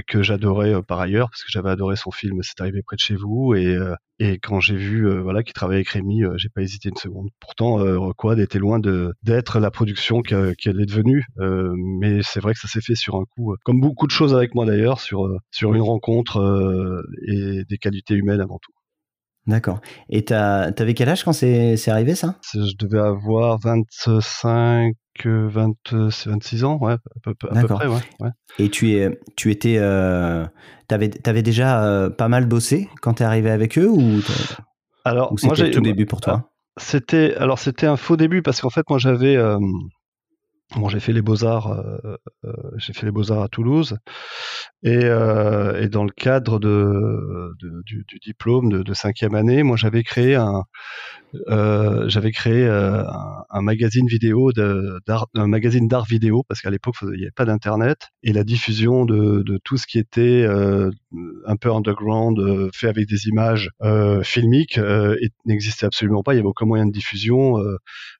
[0.06, 2.38] que j'adorais par ailleurs parce que j'avais adoré son film.
[2.42, 3.76] C'est arrivé près de chez vous et
[4.20, 7.28] et quand j'ai vu voilà qu'il travaillait avec Rémi, j'ai pas hésité une seconde.
[7.40, 7.80] Pourtant,
[8.14, 12.68] Quad était loin de d'être la production qu'elle est devenue, mais c'est vrai que ça
[12.68, 15.82] s'est fait sur un coup, comme beaucoup de choses avec moi d'ailleurs, sur sur une
[15.82, 18.72] rencontre et des qualités humaines avant tout.
[19.46, 19.80] D'accord.
[20.08, 22.36] Et t'avais quel âge quand c'est arrivé ça?
[22.54, 24.94] Je devais avoir 25,
[25.24, 30.46] 20, 26 ans, ouais, à peu, près, ouais, Et tu es, tu étais, euh,
[30.88, 34.20] t'avais, avais déjà euh, pas mal bossé quand t'es arrivé avec eux ou
[35.04, 36.50] Alors, c'était tout début pour toi?
[36.76, 39.58] C'était, alors c'était un faux début parce qu'en fait moi j'avais, euh,
[40.76, 43.96] Bon, j'ai fait les beaux-arts, euh, euh, j'ai fait les beaux-arts à Toulouse,
[44.82, 49.62] et, euh, et, dans le cadre de, de du, du, diplôme de, de, cinquième année,
[49.62, 50.64] moi j'avais créé un,
[51.48, 56.70] euh, j'avais créé euh, un, un, magazine vidéo, d'art, un magazine d'art vidéo, parce qu'à
[56.70, 60.46] l'époque il n'y avait pas d'internet, et la diffusion de, de tout ce qui était
[61.46, 63.70] un peu underground, fait avec des images
[64.22, 64.78] filmiques,
[65.44, 66.32] n'existait absolument pas.
[66.32, 67.56] Il n'y avait aucun moyen de diffusion,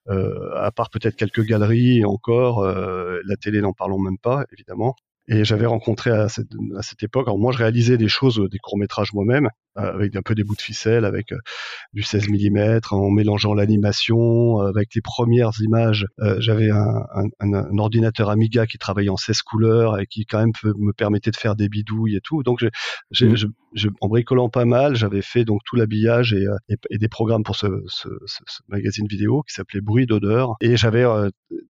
[0.08, 4.94] à part peut-être quelques galeries encore euh, la télé, n'en parlons même pas, évidemment.
[5.28, 8.58] Et j'avais rencontré à cette, à cette époque, alors moi je réalisais des choses, des
[8.58, 11.38] courts-métrages moi-même, euh, avec un peu des bouts de ficelle, avec euh,
[11.93, 16.06] du 16 mm, en mélangeant l'animation, avec les premières images.
[16.38, 17.05] J'avais un,
[17.41, 21.31] un, un, ordinateur Amiga qui travaillait en 16 couleurs et qui quand même me permettait
[21.31, 22.43] de faire des bidouilles et tout.
[22.43, 23.35] Donc mmh.
[23.73, 26.47] je, en bricolant pas mal, j'avais fait donc tout l'habillage et,
[26.91, 30.55] et, des programmes pour ce, ce, ce, magazine vidéo qui s'appelait Bruit d'odeur.
[30.61, 31.05] Et j'avais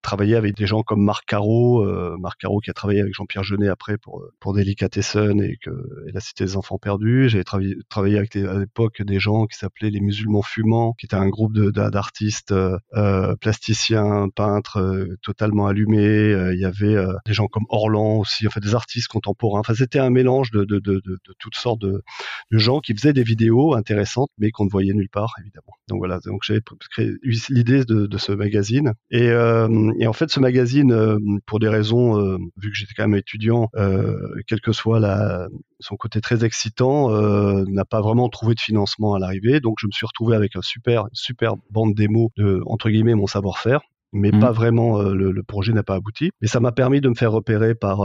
[0.03, 3.45] travaillé avec des gens comme Marc Caro, euh, Marc Caro qui a travaillé avec Jean-Pierre
[3.45, 5.71] Jeunet après pour pour Delicatessen et que
[6.07, 7.29] et la Cité des Enfants Perdus.
[7.31, 11.17] J'avais travaillé, travaillé avec à l'époque des gens qui s'appelaient les Musulmans Fumants, qui était
[11.17, 16.33] un groupe d'artistes euh, plasticiens, peintres totalement allumés.
[16.53, 16.97] Il y avait
[17.27, 19.61] des gens comme Orlan aussi, enfin des artistes contemporains.
[19.61, 22.03] Enfin c'était un mélange de de, de, toutes sortes de,
[22.51, 25.75] gens qui faisaient des vidéos intéressantes mais qu'on ne voyait nulle part évidemment.
[25.89, 26.61] Donc voilà, donc j'avais
[26.91, 27.13] créé
[27.51, 32.19] l'idée de, ce magazine et, euh, et, en fait ce magazine euh, pour des raisons
[32.19, 35.49] euh, vu que j'étais quand même étudiant euh, quel que soit la,
[35.81, 39.61] son côté très excitant euh, n'a pas vraiment trouvé de financement à l'arrivée.
[39.61, 43.27] Donc je me suis retrouvé avec un super super bande démo de entre guillemets mon
[43.27, 43.81] savoir-faire.
[44.17, 44.39] Mais mmh.
[44.39, 46.31] pas vraiment le, le, projet n'a pas abouti.
[46.41, 48.03] Mais ça m'a permis de me faire repérer par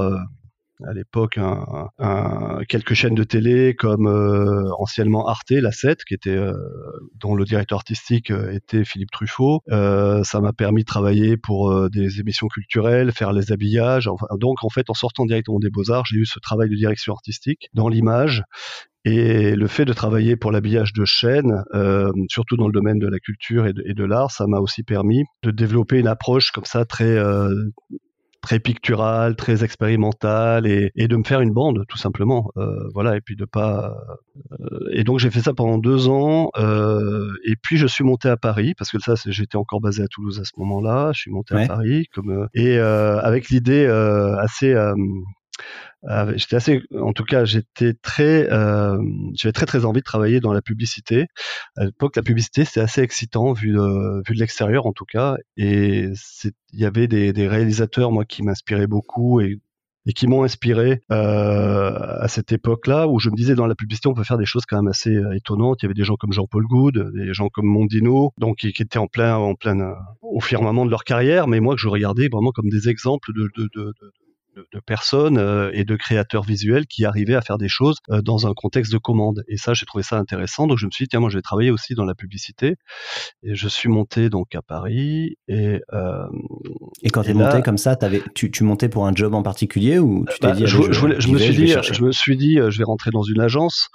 [0.87, 1.39] à l'époque
[2.67, 6.53] quelques chaînes de télé comme euh, anciennement Arte, la 7, qui était euh,
[7.19, 9.61] dont le directeur artistique euh, était Philippe Truffaut.
[9.67, 14.09] ça m'a permis de travailler pour des émissions culturelles, faire les habillages.
[14.39, 17.13] Donc en fait, en sortant directement des Beaux Arts, j'ai eu ce travail de direction
[17.13, 18.43] artistique dans l'image
[19.05, 23.07] et le fait de travailler pour l'habillage de chaîne, euh, surtout dans le domaine de
[23.07, 26.83] la culture et de, l'art, ça m'a aussi permis de développer une approche comme ça
[26.83, 27.17] très
[28.41, 32.51] très pictural, très expérimental et, et, de me faire une bande tout simplement.
[32.57, 33.95] Euh, voilà et puis de pas.
[34.59, 38.29] Euh, et donc j'ai fait ça pendant deux ans euh, et puis je suis monté
[38.29, 41.11] à Paris parce que ça j'étais encore basé à Toulouse à ce moment-là.
[41.13, 43.85] Je suis monté à Paris comme euh, et euh, avec l'idée
[44.39, 44.73] assez
[46.05, 48.97] euh, j'étais assez, en tout cas, j'étais très, euh,
[49.35, 51.27] j'avais très très envie de travailler dans la publicité.
[51.75, 55.35] À l'époque, la publicité c'était assez excitant vu de, vu de l'extérieur en tout cas,
[55.57, 56.09] et
[56.73, 59.59] il y avait des, réalisateurs moi qui m'inspiraient beaucoup et
[60.05, 61.91] et qui m'ont inspiré euh,
[62.21, 64.63] à cette époque-là où je me disais dans la publicité on peut faire des choses
[64.65, 65.79] quand même assez étonnantes.
[65.81, 68.97] Il y avait des gens comme Jean-Paul Goud, des gens comme Mondino, donc qui, étaient
[68.97, 72.51] en plein en plein au firmament de leur carrière, mais moi que je regardais vraiment
[72.51, 73.51] comme des exemples de
[74.73, 78.47] de, personnes euh, et de créateurs visuels qui arrivaient à faire des choses euh, dans
[78.47, 79.43] un contexte de commande.
[79.47, 80.67] Et ça, j'ai trouvé ça intéressant.
[80.67, 82.75] Donc je me suis dit, tiens, moi, je vais travailler aussi dans la publicité.
[83.43, 85.37] Et je suis monté donc à Paris.
[85.47, 86.27] Et, euh,
[87.01, 89.43] et quand tu es monté comme ça, avais, tu, tu montais pour un job en
[89.43, 92.55] particulier ou tu t'es bah, dit, je, je, me suis dit, je, me suis dit,
[92.55, 93.89] je vais rentrer dans une agence.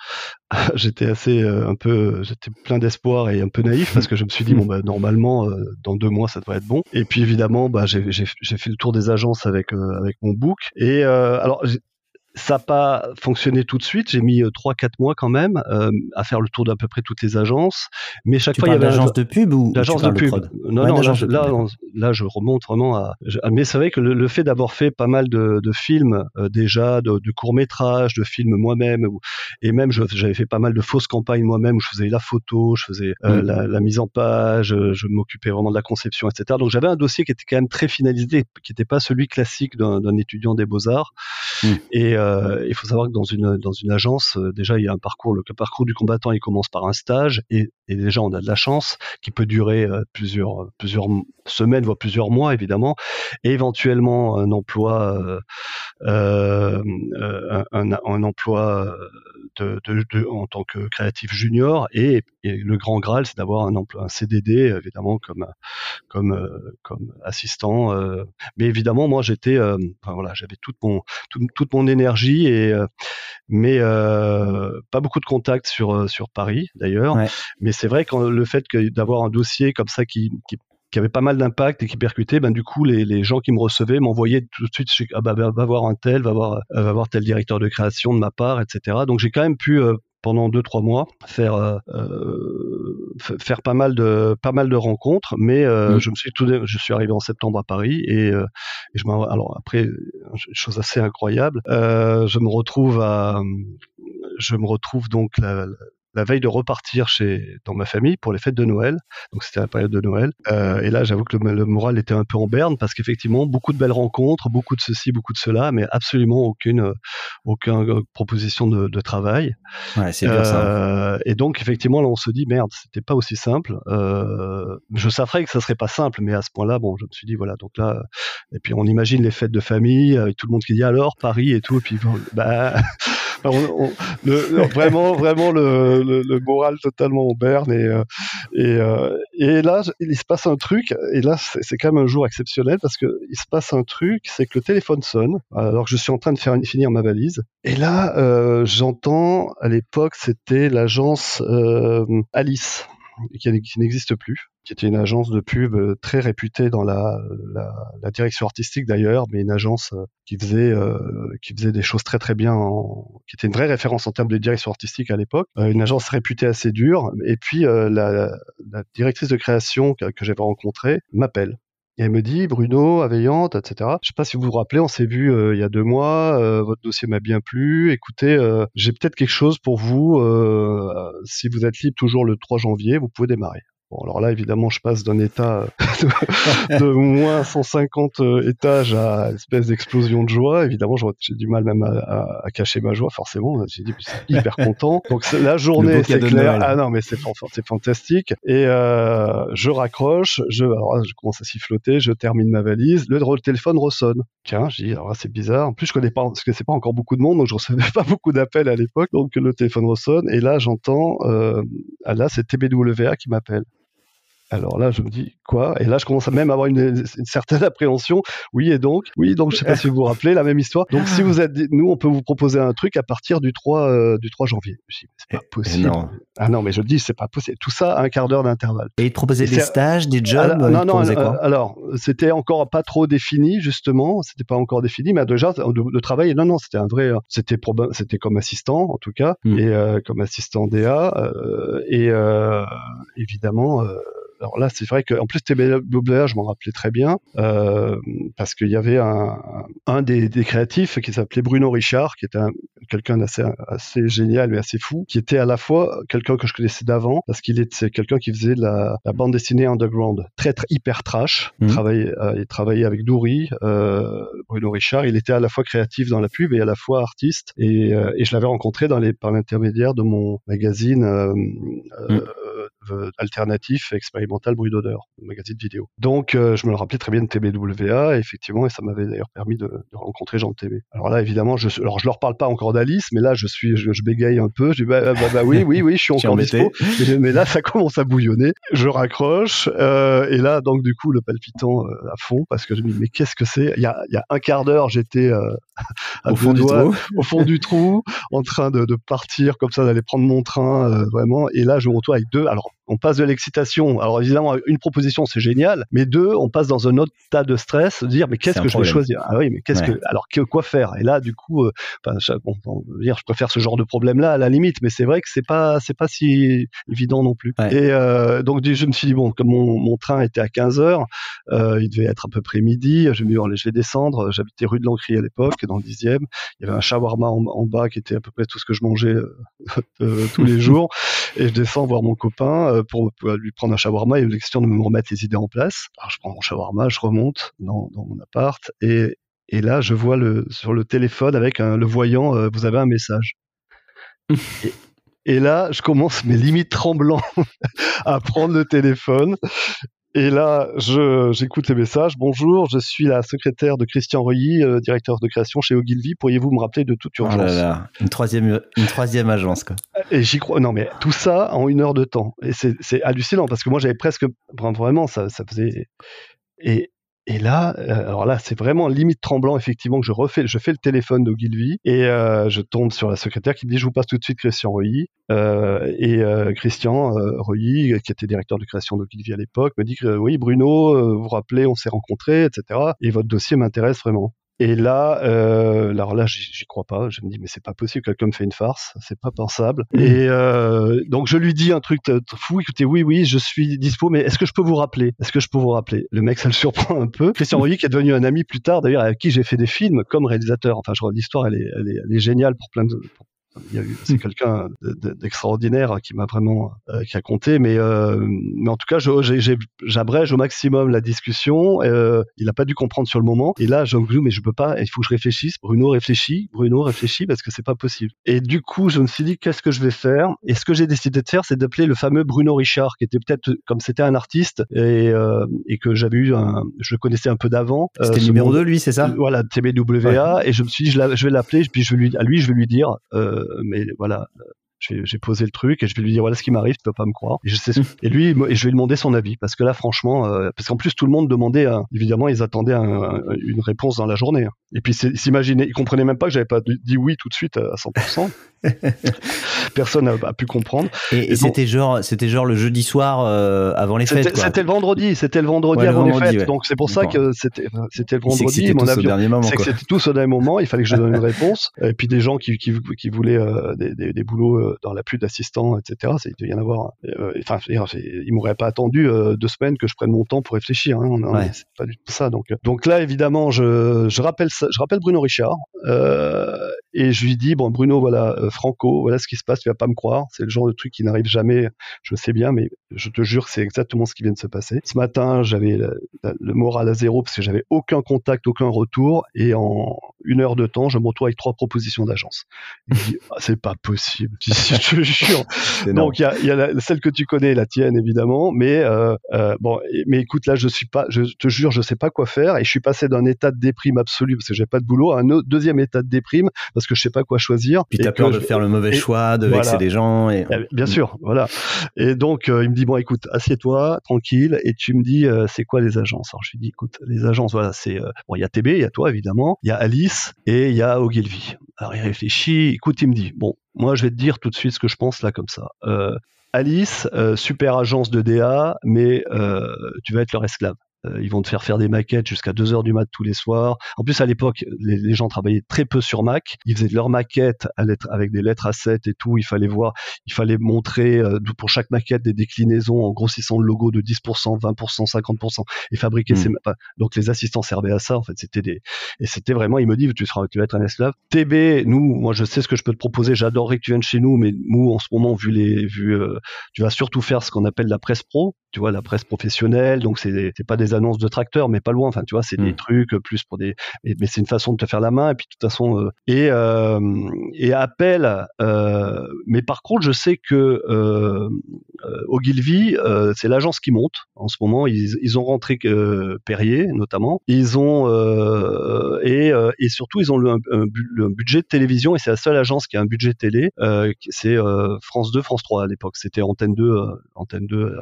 [0.74, 4.28] j'étais assez un peu, j'étais plein d'espoir et un peu naïf parce que je me
[4.28, 5.48] suis dit, bon, bah, normalement,
[5.82, 6.82] dans deux mois, ça devrait être bon.
[6.92, 10.58] Et puis évidemment, bah, j'ai fait le tour des agences avec, avec mon book.
[10.76, 11.64] Et euh, alors,
[12.34, 14.10] ça n'a pas fonctionné tout de suite.
[14.10, 17.02] J'ai mis 3-4 euh, mois quand même euh, à faire le tour d'à peu près
[17.02, 17.88] toutes les agences.
[18.24, 20.34] Mais chaque fois, il y avait l'agence de pub ou l'agence de pub.
[20.64, 23.14] non, non, là, là, je remonte vraiment à.
[23.50, 27.00] Mais c'est vrai que le, fait d'avoir fait pas mal de, de films euh, déjà,
[27.00, 29.06] de, de courts métrages, de films moi-même,
[29.62, 32.74] et même j'avais fait pas mal de fausses campagnes moi-même où je faisais la photo,
[32.76, 33.46] je faisais euh, mm.
[33.46, 36.56] la, la, mise en page, je m'occupais vraiment de la conception, etc.
[36.58, 39.76] Donc j'avais un dossier qui était quand même très finalisé, qui n'était pas celui classique
[39.76, 41.14] d'un étudiant des beaux arts.
[41.62, 41.68] Mm.
[41.92, 44.98] Et euh, il faut savoir que dans une agence, euh, déjà il y a un
[44.98, 45.34] parcours.
[45.34, 48.46] Le parcours du combattant, il commence par un stage et, et déjà on a de
[48.46, 51.06] la chance qui peut durer euh, plusieurs plusieurs
[51.46, 52.96] semaines voire plusieurs mois évidemment,
[53.42, 55.40] et éventuellement un emploi
[56.02, 58.96] euh, un, un, un, emploi
[59.56, 61.86] de, de, de, en tant que créatif junior.
[61.92, 65.46] Et, et le grand graal c'est d'avoir un emploi un CDD évidemment comme
[66.08, 66.48] comme
[66.82, 67.94] comme assistant
[68.56, 72.86] mais évidemment moi j'étais enfin, voilà j'avais toute mon toute, toute mon énergie et euh,
[73.48, 77.16] mais euh, pas beaucoup de contacts sur euh, sur Paris d'ailleurs.
[77.60, 80.56] Mais c'est vrai que le fait d'avoir un dossier comme ça qui, qui
[80.90, 83.50] qui avait pas mal d'impact et qui percutait, ben du coup les, les gens qui
[83.50, 86.92] me recevaient m'envoyaient tout de suite ah bah, va voir un tel, va voir va
[86.92, 88.98] voir tel directeur de création de ma part, etc.
[89.04, 89.80] Donc j'ai quand même pu
[90.24, 91.78] pendant deux trois mois faire euh,
[93.38, 96.00] faire pas mal de pas mal de rencontres mais euh, mmh.
[96.00, 98.46] je me suis tout je suis arrivé en septembre à Paris et, euh,
[98.94, 99.86] et je alors après
[100.52, 103.42] chose assez incroyable je me retrouve à
[104.38, 105.76] je me retrouve donc la, la
[106.22, 108.98] veille de repartir chez dans ma famille pour les fêtes de Noël.
[109.32, 110.30] Donc c'était la période de Noël.
[110.48, 113.72] Euh, et là, j'avoue que le, moral était un peu en berne parce qu'effectivement, beaucoup
[113.72, 116.94] de belles rencontres, beaucoup de ceci, beaucoup de cela, mais absolument aucune
[117.44, 119.54] aucune euh, proposition de, de travail.
[119.96, 120.64] Ouais, c'est bien ça.
[120.64, 123.78] Euh, et donc effectivement, là, on se dit merde, c'était pas aussi simple.
[123.88, 127.10] Euh, je savais que ça serait pas simple, mais à ce point-là, bon, je me
[127.12, 128.02] suis dit voilà, donc là,
[128.54, 131.16] et puis on imagine les fêtes de famille avec tout le monde qui dit alors
[131.16, 131.98] Paris et tout, et puis
[132.32, 132.74] bah
[134.24, 137.72] le, vraiment, vraiment le, le, moral totalement en berne.
[137.72, 138.04] Et, euh,
[138.54, 142.06] et, euh, et là, il se passe un truc, et là, c'est quand même un
[142.06, 145.84] jour exceptionnel parce que il se passe un truc, c'est que le téléphone sonne, alors
[145.84, 147.42] que je suis en train de faire finir ma valise.
[147.64, 151.42] Et là, euh, j'entends, à l'époque, c'était l'agence
[152.32, 152.86] Alice,
[153.40, 154.53] qui, qui n'existe plus.
[154.64, 157.18] Qui était une agence de pub très réputée dans la,
[158.02, 159.94] la, direction artistique d'ailleurs, mais une agence
[160.24, 160.72] qui faisait
[161.42, 162.54] qui faisait des choses très très bien,
[163.26, 165.48] qui était une vraie référence en termes de direction artistique à l'époque.
[165.56, 167.10] une agence réputée assez dure.
[167.26, 171.58] Et puis la, la, directrice de création que, que j'avais rencontrée m'appelle
[171.96, 173.90] et elle me dit, Bruno, Aveillante, etc.
[174.02, 175.84] Je sais pas si vous vous rappelez, on s'est vu euh, il y a deux
[175.84, 177.92] mois, euh, votre dossier m'a bien plu.
[177.92, 180.20] Écoutez, euh, j'ai peut-être quelque chose pour vous.
[181.24, 183.60] si vous êtes libre toujours le 3 janvier, vous pouvez démarrer.
[183.94, 185.66] Bon, alors là, évidemment, je passe d'un état
[186.68, 190.64] de, moins 150 euh, étages à une espèce d'explosion de joie.
[190.64, 193.64] Évidemment, j'ai du mal même à, à, cacher ma joie, forcément.
[193.68, 193.94] J'ai dit,
[194.28, 195.00] hyper content.
[195.10, 196.58] Donc la journée, c'est clair.
[196.60, 197.18] Ah non, mais c'est
[197.64, 198.34] fantastique.
[198.44, 200.40] Et euh, je raccroche.
[200.48, 202.00] Je, alors là, je commence à siffloter.
[202.00, 203.06] Je termine ma valise.
[203.08, 204.22] Le, téléphone ressonne.
[204.42, 205.68] Tiens, je dis, alors là, c'est bizarre.
[205.68, 207.54] En plus, je connais pas, parce que c'est pas encore beaucoup de monde, donc je
[207.54, 209.10] recevais pas beaucoup d'appels à l'époque.
[209.12, 210.28] Donc le téléphone ressonne.
[210.30, 211.62] Et là, j'entends, euh,
[212.04, 213.62] ah, là, c'est TBWA qui m'appelle.
[214.50, 215.74] Alors là, je me dis quoi?
[215.80, 218.22] Et là, je commence à même avoir une, certaine appréhension.
[218.52, 220.86] Oui, et donc, oui, donc je sais pas si vous vous rappelez la même histoire.
[220.90, 223.88] Donc, si vous êtes, nous, on peut vous proposer un truc à partir du 3
[223.88, 224.76] euh, du 3 janvier.
[224.88, 225.88] C'est pas possible.
[225.88, 226.08] Non.
[226.38, 227.56] Ah non, mais je dis, c'est pas possible.
[227.58, 228.88] Tout ça à un quart d'heure d'intervalle.
[228.98, 230.98] Et ils te proposaient des stages, des jobs alors, Non, non.
[230.98, 234.22] alors, c'était encore pas trop défini, justement.
[234.22, 236.34] C'était pas encore défini, mais déjà de, travail.
[236.34, 237.12] Non, non, c'était un vrai.
[237.28, 237.56] C'était
[237.92, 239.58] c'était comme assistant, en tout cas, hmm.
[239.58, 242.10] et euh, comme assistant DA, euh, et
[243.16, 243.82] évidemment
[244.44, 247.96] alors là, c'est vrai qu'en plus, TBWA, je m'en rappelais très bien, euh,
[248.36, 249.38] parce qu'il y avait un,
[249.86, 252.38] un des, des, créatifs qui s'appelait Bruno Richard, qui était
[252.90, 256.52] quelqu'un d'assez assez génial et assez fou, qui était à la fois quelqu'un que je
[256.52, 260.52] connaissais d'avant, parce qu'il était quelqu'un qui faisait de la, la, bande dessinée underground, très,
[260.52, 261.52] très hyper trash.
[261.60, 261.70] Il, mmh.
[261.70, 265.06] travaillait, euh, il travaillait avec Douri, euh, Bruno Richard.
[265.06, 267.54] Il était à la fois créatif dans la pub et à la fois artiste.
[267.56, 271.02] Et, euh, et je l'avais rencontré dans les, par l'intermédiaire de mon magazine.
[271.02, 272.20] Euh, mmh.
[272.90, 275.88] Euh, alternatif expérimental bruit d'odeur, magazine vidéo.
[275.98, 279.30] Donc euh, je me le rappelais très bien de TBWA, effectivement, et ça m'avait d'ailleurs
[279.34, 280.80] permis de, rencontrer Jean de TB.
[280.92, 283.76] Alors là, évidemment, je, alors je leur parle pas encore d'Alice, mais là je suis,
[283.76, 284.72] je, bégaye un peu.
[284.72, 286.72] Je dis bah, bah, bah, bah oui, oui, oui, je suis encore dispo.
[287.18, 288.52] Mais, là, ça commence à bouillonner.
[288.72, 292.82] Je raccroche euh, et là, donc du coup, le palpitant à fond parce que je
[292.82, 293.72] me dis mais qu'est-ce que c'est?
[293.76, 295.30] Il y a, il y a un quart d'heure, j'étais
[296.24, 299.84] au fond du trou, au fond du trou, en train de, de partir comme ça,
[299.84, 301.48] d'aller prendre mon train, vraiment.
[301.54, 302.46] Et là, je me retrouve avec deux.
[302.46, 304.00] Alors on passe de l'excitation.
[304.00, 307.56] Alors évidemment, une proposition c'est génial, mais deux, on passe dans un autre tas de
[307.56, 309.20] stress, de dire mais qu'est-ce que je vais choisir?
[309.24, 310.92] Ah oui, mais qu'est-ce que alors que, quoi faire?
[310.98, 311.72] Et là, du coup, euh,
[312.44, 315.20] bon, dire, je préfère ce genre de problème là à la limite, mais c'est vrai
[315.20, 317.54] que c'est pas c'est pas si évident non plus.
[317.70, 320.80] Et euh, donc je me suis dit bon, comme mon, mon train était à 15
[320.80, 321.06] heures,
[321.50, 323.04] euh, il devait être à peu près midi.
[323.12, 324.30] Je me suis dit je vais descendre.
[324.30, 326.18] J'habitais rue de l'Ancry à l'époque, dans le 10e.
[326.60, 328.64] Il y avait un shawarma en, en, bas qui était à peu près tout ce
[328.64, 329.14] que je mangeais
[330.00, 330.88] euh, tous les jours,
[331.36, 334.18] et je descends voir mon copain euh, pour, lui prendre un shawarma.
[334.18, 335.88] Il y a question de me remettre les idées en place.
[335.98, 339.16] Alors je prends mon shawarma, je remonte dans, mon appart et,
[339.50, 343.34] là je vois le, sur le téléphone avec le voyant, euh, vous avez un message.
[345.26, 347.20] et, là je commence mes limites tremblant
[348.04, 349.36] à prendre le téléphone
[350.14, 350.68] et là,
[351.32, 352.16] j'écoute les messages.
[352.16, 356.14] Bonjour, je suis la secrétaire de Christian Reuilly, euh, directeur de création chez Ogilvy.
[356.14, 357.52] Pourriez-vous me rappeler de toute oh urgence
[358.00, 359.74] Une troisième, une troisième agence, quoi.
[360.12, 360.60] Et j'y crois.
[360.60, 362.34] Non, mais tout ça en une heure de temps.
[362.42, 364.24] Et c'est hallucinant parce que moi, j'avais presque,
[364.56, 365.88] vraiment, ça, ça faisait.
[366.60, 366.92] Et,
[367.26, 370.72] et là, euh, alors là, c'est vraiment limite tremblant, effectivement, que je refais, je fais
[370.72, 373.92] le téléphone d'Ogilvy et euh, je tombe sur la secrétaire qui me dit Je vous
[373.92, 375.06] passe tout de suite Christian Reuilly.
[375.32, 376.22] Euh, et
[376.54, 381.14] Christian Reuilly, qui était directeur de création d'Ogilvy à l'époque, me dit que oui, Bruno,
[381.14, 382.92] vous vous rappelez, on s'est rencontrés, etc.
[383.00, 384.34] Et votre dossier m'intéresse vraiment.
[384.60, 387.08] Et là, euh, alors là, j'y crois pas.
[387.10, 389.84] Je me dis, mais c'est pas possible, quelqu'un me fait une farce, c'est pas pensable.
[389.92, 390.00] Mmh.
[390.00, 392.00] Et euh, donc je lui dis un truc
[392.36, 392.60] fou.
[392.60, 395.12] Écoutez, oui, oui, je suis dispo, mais est-ce que je peux vous rappeler?
[395.20, 396.06] Est-ce que je peux vous rappeler?
[396.12, 397.32] Le mec, ça le surprend un peu.
[397.32, 399.66] Christian Royer, qui est devenu un ami plus tard, d'ailleurs, avec qui j'ai fait des
[399.66, 400.78] films comme réalisateur.
[400.78, 402.96] Enfin, je l'histoire, elle est, elle, est, elle est géniale pour plein de,
[404.04, 408.86] c'est quelqu'un d'extraordinaire qui m'a vraiment euh, qui a compté, mais euh, mais en tout
[408.88, 411.82] cas, j'abrège au maximum la discussion.
[411.82, 413.54] Euh, il n'a pas dû comprendre sur le moment.
[413.58, 414.80] Et là, je me dis mais je peux pas.
[414.80, 415.54] Il faut que je réfléchisse.
[415.62, 416.48] Bruno réfléchit.
[416.52, 418.10] Bruno réfléchit parce que c'est pas possible.
[418.26, 420.30] Et du coup, je me suis dit qu'est-ce que je vais faire?
[420.46, 423.18] Et ce que j'ai décidé de faire, c'est d'appeler le fameux Bruno Richard, qui était
[423.24, 425.12] peut-être comme c'était un artiste et
[425.68, 427.90] et que j'avais eu un, je le connaissais un peu d'avant.
[428.00, 429.12] C'était le numéro 2, lui, c'est ça?
[429.16, 430.46] Voilà, TBWA.
[430.46, 431.62] Et je me suis dit je, je vais l'appeler.
[431.70, 432.96] Puis je vais lui, à lui, je vais lui dire.
[433.12, 434.28] Euh, mais voilà,
[434.78, 436.92] j'ai posé le truc et je vais lui dire voilà ce qui m'arrive, tu peux
[436.92, 437.38] pas me croire.
[437.44, 437.72] Et, je sais,
[438.02, 440.68] et lui, et je vais lui demander son avis parce que là, franchement, euh, parce
[440.68, 444.46] qu'en plus tout le monde demandait, évidemment, ils attendaient une réponse dans la journée.
[444.74, 447.56] Et puis s'imaginer, ils comprenaient même pas que j'avais pas dit oui tout de suite
[447.56, 448.30] à 100%.
[449.74, 450.88] Personne n'a pu comprendre.
[451.12, 454.36] Et, c'était genre, c'était genre le jeudi soir euh, avant les fêtes.
[454.36, 456.46] C'était le vendredi, c'était le vendredi avant les fêtes.
[456.46, 458.72] Donc c'est pour ça que c'était, c'était le vendredi.
[458.74, 460.60] Mon avion, c'est que c'était tous au dernier moment.
[460.60, 461.70] Il fallait que je donne une réponse.
[461.82, 464.92] Et puis des gens qui, qui, qui voulaient euh, des, des, des, boulots euh, dans
[464.92, 466.14] la pluie d'assistants, etc.
[466.24, 466.92] Il devait y en avoir.
[467.40, 470.98] Enfin, ils m'auraient pas attendu deux semaines que je prenne mon temps pour réfléchir.
[471.00, 471.48] Hein.
[471.52, 472.30] C'est pas du tout ça.
[472.30, 475.56] Donc, donc là, évidemment, je, je rappelle, je rappelle Bruno Richard
[476.94, 479.60] et je lui dis bon, Bruno, voilà, Franco, voilà ce qui se passe.
[479.60, 480.24] Tu vas pas me croire.
[480.30, 481.68] C'est le genre de truc qui n'arrive jamais.
[482.02, 484.80] Je sais bien, mais je te jure c'est exactement ce qui vient de se passer.
[484.84, 489.24] Ce matin, j'avais le, moral à zéro parce que j'avais aucun contact, aucun retour.
[489.34, 492.44] Et en une heure de temps, je me retrouve avec trois propositions d'agence.
[492.90, 494.36] Ah, c'est pas possible.
[494.40, 495.44] Je te jure.
[495.92, 498.52] Donc, il y a, y a celle que tu connais, la tienne, évidemment.
[498.52, 501.96] Mais, euh, euh, bon, mais écoute, là, je suis pas, je te jure, je sais
[501.96, 502.56] pas quoi faire.
[502.56, 505.12] Et je suis passé d'un état de déprime absolu parce que j'ai pas de boulot
[505.12, 507.84] à un autre, deuxième état de déprime parce que je sais pas quoi choisir.
[507.88, 510.30] Puis t'as peur de faire le mauvais choix, de vexer des gens.
[510.30, 510.46] Et...
[510.50, 511.46] Eh, bien sûr, voilà.
[511.96, 515.46] Et donc, euh, il me dit, bon, écoute, assieds-toi, tranquille, et tu me dis, euh,
[515.48, 516.30] c'est quoi les agences?
[516.32, 518.66] Alors, je lui dis, écoute, les agences, voilà, c'est, euh, bon, il y a TB,
[518.68, 521.56] il y a toi, évidemment, il y a Alice, et il y a Ogilvy.
[521.76, 524.54] Alors, il réfléchit, écoute, il me dit, bon, moi, je vais te dire tout de
[524.54, 525.68] suite ce que je pense là, comme ça.
[526.52, 529.24] Alice, super agence de DA, mais
[530.04, 530.74] tu vas être leur esclave.
[531.04, 533.34] Euh, ils vont te faire faire des maquettes jusqu'à 2 heures du mat tous les
[533.34, 533.76] soirs.
[533.96, 536.56] En plus, à l'époque, les, gens travaillaient très peu sur Mac.
[536.64, 539.38] Ils faisaient leurs maquettes avec des lettres A7 et tout.
[539.38, 539.92] Il fallait voir,
[540.26, 544.60] il fallait montrer euh, pour chaque maquette des déclinaisons en grossissant le logo de 10%,
[544.60, 546.48] 20%, 50% et fabriquer ces.
[546.48, 546.54] Hmm.
[546.98, 548.16] Donc les assistants servaient à ça.
[548.16, 548.80] En fait, c'était des
[549.20, 549.78] et c'était vraiment.
[549.78, 551.12] Il me dit, tu seras, tu vas être un esclave.
[551.30, 553.34] TB, nous, moi, je sais ce que je peux te proposer.
[553.34, 556.38] J'adorerais que tu viennes chez nous, mais nous, en ce moment, vu les, vu, euh,
[556.72, 558.56] tu vas surtout faire ce qu'on appelle la presse pro.
[558.72, 560.00] Tu vois, la presse professionnelle.
[560.00, 562.08] Donc c'est, c'est pas des annonces de tracteur, mais pas loin.
[562.08, 562.76] Enfin, tu vois, c'est des hmm.
[562.76, 563.74] trucs plus pour des.
[564.04, 565.30] Mais, c'est une façon de te faire la main.
[565.30, 567.00] Et puis, de toute façon, euh, et euh,
[567.54, 568.46] et appel.
[568.60, 570.82] Euh, mais par contre, je sais que
[572.28, 572.96] Ogilvy,
[573.34, 574.86] c'est l'agence qui monte en ce moment.
[574.86, 575.78] Ils, ils ont rentré
[576.44, 577.40] Perrier notamment.
[577.46, 578.08] Ils ont
[579.22, 582.86] et et surtout, ils ont le, un, budget de télévision et c'est la seule agence
[582.86, 583.70] qui a un budget télé.
[584.30, 584.56] c'est
[585.02, 586.16] France 2, France 3 à l'époque.
[586.16, 586.94] C'était Antenne 2,
[587.34, 587.96] Antenne 2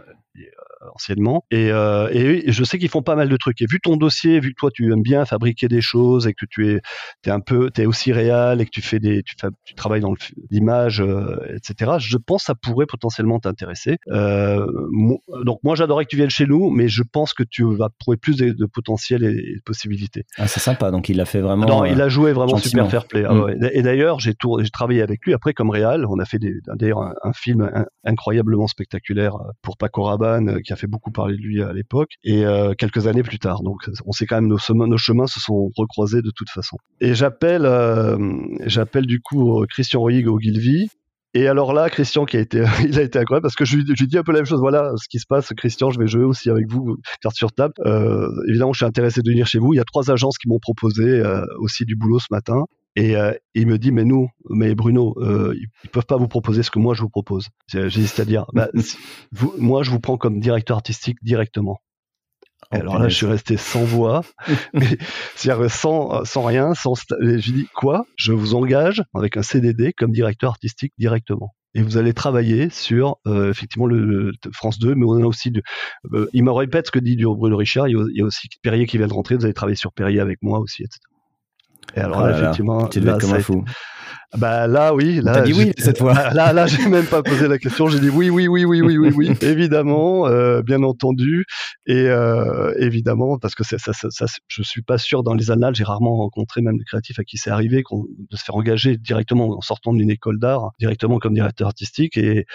[0.94, 1.44] anciennement.
[1.52, 3.60] Euh, et, et, je sais qu'ils font pas mal de trucs.
[3.62, 6.46] Et vu ton dossier, vu que toi tu aimes bien fabriquer des choses et que
[6.48, 6.80] tu es,
[7.26, 10.14] es un peu, es aussi réel et que tu fais des, tu, tu travailles dans
[10.50, 11.92] l'image, euh, etc.
[11.98, 13.98] Je pense que ça pourrait potentiellement t'intéresser.
[14.08, 14.66] Euh,
[15.44, 18.16] donc moi j'adorerais que tu viennes chez nous, mais je pense que tu vas trouver
[18.16, 20.24] plus de, potentiel et, de possibilités.
[20.38, 20.90] Ah, c'est sympa.
[20.90, 21.66] Donc il a fait vraiment.
[21.66, 23.24] Non, il a joué vraiment super fair play.
[23.28, 23.70] Ah mm.
[23.72, 26.06] Et d'ailleurs j'ai j'ai travaillé avec lui après comme réal.
[26.06, 26.38] On a fait
[26.76, 27.70] d'ailleurs un, un, film
[28.04, 32.44] incroyablement spectaculaire pour Paco Rabanne qui a fait beaucoup parler de lui à l'époque, et
[32.44, 33.62] euh, quelques années plus tard.
[33.62, 36.76] Donc on sait quand même nos, nos chemins se sont recroisés de toute façon.
[37.00, 38.16] Et j'appelle, euh,
[38.66, 40.88] j'appelle du coup Christian Roig au Gilvy,
[41.34, 43.84] et alors là, Christian, qui a été, il a été incroyable parce que je lui,
[43.84, 44.60] dis un peu la même chose.
[44.60, 45.90] Voilà ce qui se passe, Christian.
[45.90, 47.72] Je vais jouer aussi avec vous, carte sur table.
[47.86, 49.72] Euh, évidemment, je suis intéressé de venir chez vous.
[49.72, 52.64] Il y a trois agences qui m'ont proposé euh, aussi du boulot ce matin.
[52.94, 56.62] Et euh, il me dit, mais nous, mais Bruno, euh, ils, peuvent pas vous proposer
[56.62, 57.48] ce que moi je vous propose.
[57.68, 57.86] J'ai
[58.18, 58.68] à dire, bah,
[59.32, 61.80] vous, moi je vous prends comme directeur artistique directement.
[62.70, 64.22] Alors là, je suis resté sans voix,
[65.36, 66.94] c'est-à-dire sans, sans rien, sans.
[67.20, 68.06] J'ai dit quoi?
[68.16, 71.54] Je vous engage avec un CDD comme directeur artistique directement.
[71.74, 75.62] Et vous allez travailler sur euh, effectivement le, France 2, mais on a aussi de,
[76.12, 77.88] euh, il me répète ce que dit Bruno Richard.
[77.88, 79.36] Il y a aussi Perrier qui vient de rentrer.
[79.36, 80.98] Vous allez travailler sur Perrier avec moi aussi, etc.
[81.94, 83.64] Et alors oh là, effectivement, tu devais être comme un fou.
[84.38, 85.20] Bah là, oui.
[85.22, 86.32] Là, dit oui cette fois.
[86.32, 87.88] Là, là, j'ai même pas posé la question.
[87.88, 91.44] J'ai dit oui, oui, oui, oui, oui, oui, oui, évidemment, euh, bien entendu,
[91.86, 95.74] et euh, évidemment parce que ça, ça, ça, je suis pas sûr dans les annales.
[95.74, 99.50] J'ai rarement rencontré même des créatifs à qui c'est arrivé de se faire engager directement
[99.50, 102.46] en sortant d'une école d'art, directement comme directeur artistique, et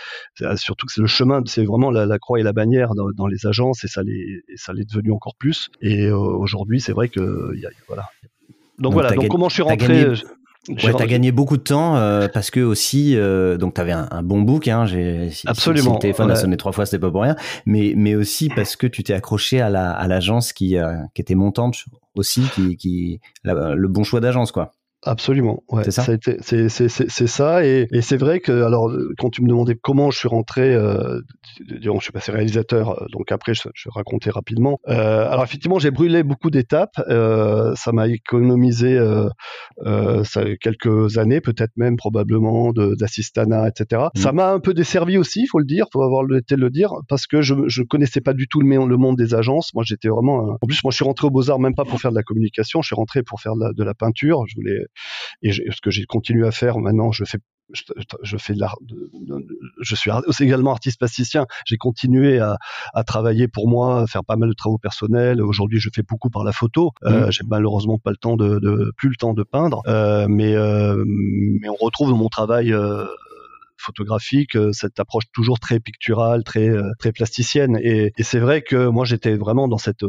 [0.56, 3.84] surtout que c'est le chemin, c'est vraiment la, croix et la bannière dans, les agences,
[3.84, 5.70] et ça l'est, ça l'est devenu encore plus.
[5.82, 8.10] Et euh, aujourd'hui, c'est vrai que y a, voilà,
[8.80, 10.04] donc, voilà, donc comment je suis rentré gagné...
[10.06, 10.16] Euh,
[10.70, 14.24] ouais, t'as gagné beaucoup de temps euh, parce que aussi, euh, donc t'avais un, un
[14.24, 14.68] bon book.
[14.68, 15.92] Hein, j'ai, Absolument.
[15.92, 17.36] Si, le téléphone a sonné trois fois, c'était pas pour rien.
[17.66, 21.22] Mais mais aussi parce que tu t'es accroché à la à l'agence qui euh, qui
[21.22, 21.86] était montante
[22.16, 24.72] aussi, qui qui le bon choix d'agence quoi.
[25.04, 25.84] Absolument, ouais.
[25.84, 26.06] C'est ça.
[26.42, 30.28] C'est ça, et, et c'est vrai que alors quand tu me demandais comment je suis
[30.28, 31.20] rentré, euh,
[31.60, 34.80] je suis passé réalisateur, euh, donc après je, je vais raconter rapidement.
[34.88, 39.30] Euh, alors effectivement, j'ai brûlé beaucoup d'étapes, euh, ça m'a économisé euh,
[39.86, 44.02] euh, ça, quelques années, peut-être même probablement d'assistanat, etc.
[44.16, 44.20] Mmh.
[44.20, 46.72] Ça m'a un peu desservi aussi, il faut le dire, faut avoir l'honnêteté de le
[46.72, 49.74] dire, parce que je je connaissais pas du tout le, le monde des agences.
[49.76, 50.58] Moi, j'étais vraiment.
[50.60, 52.24] En plus, moi, je suis rentré au Beaux Arts même pas pour faire de la
[52.24, 54.44] communication, je suis rentré pour faire de la, de la peinture.
[54.48, 54.87] Je voulais
[55.42, 57.40] et ce que j'ai continué à faire maintenant, je fais
[58.24, 58.78] je, fais de l'art,
[59.82, 61.46] je suis également artiste plasticien.
[61.66, 62.58] J'ai continué à,
[62.94, 65.42] à, travailler pour moi, à faire pas mal de travaux personnels.
[65.42, 66.92] Aujourd'hui, je fais beaucoup par la photo.
[67.04, 67.32] Euh, mmh.
[67.32, 71.04] J'ai malheureusement pas le temps de, de, plus le temps de peindre, euh, mais euh,
[71.06, 73.06] mais on retrouve dans mon travail euh,
[73.78, 76.70] photographique, cette approche toujours très picturale, très
[77.00, 77.78] très plasticienne.
[77.82, 80.04] Et, et c'est vrai que moi j'étais vraiment dans cette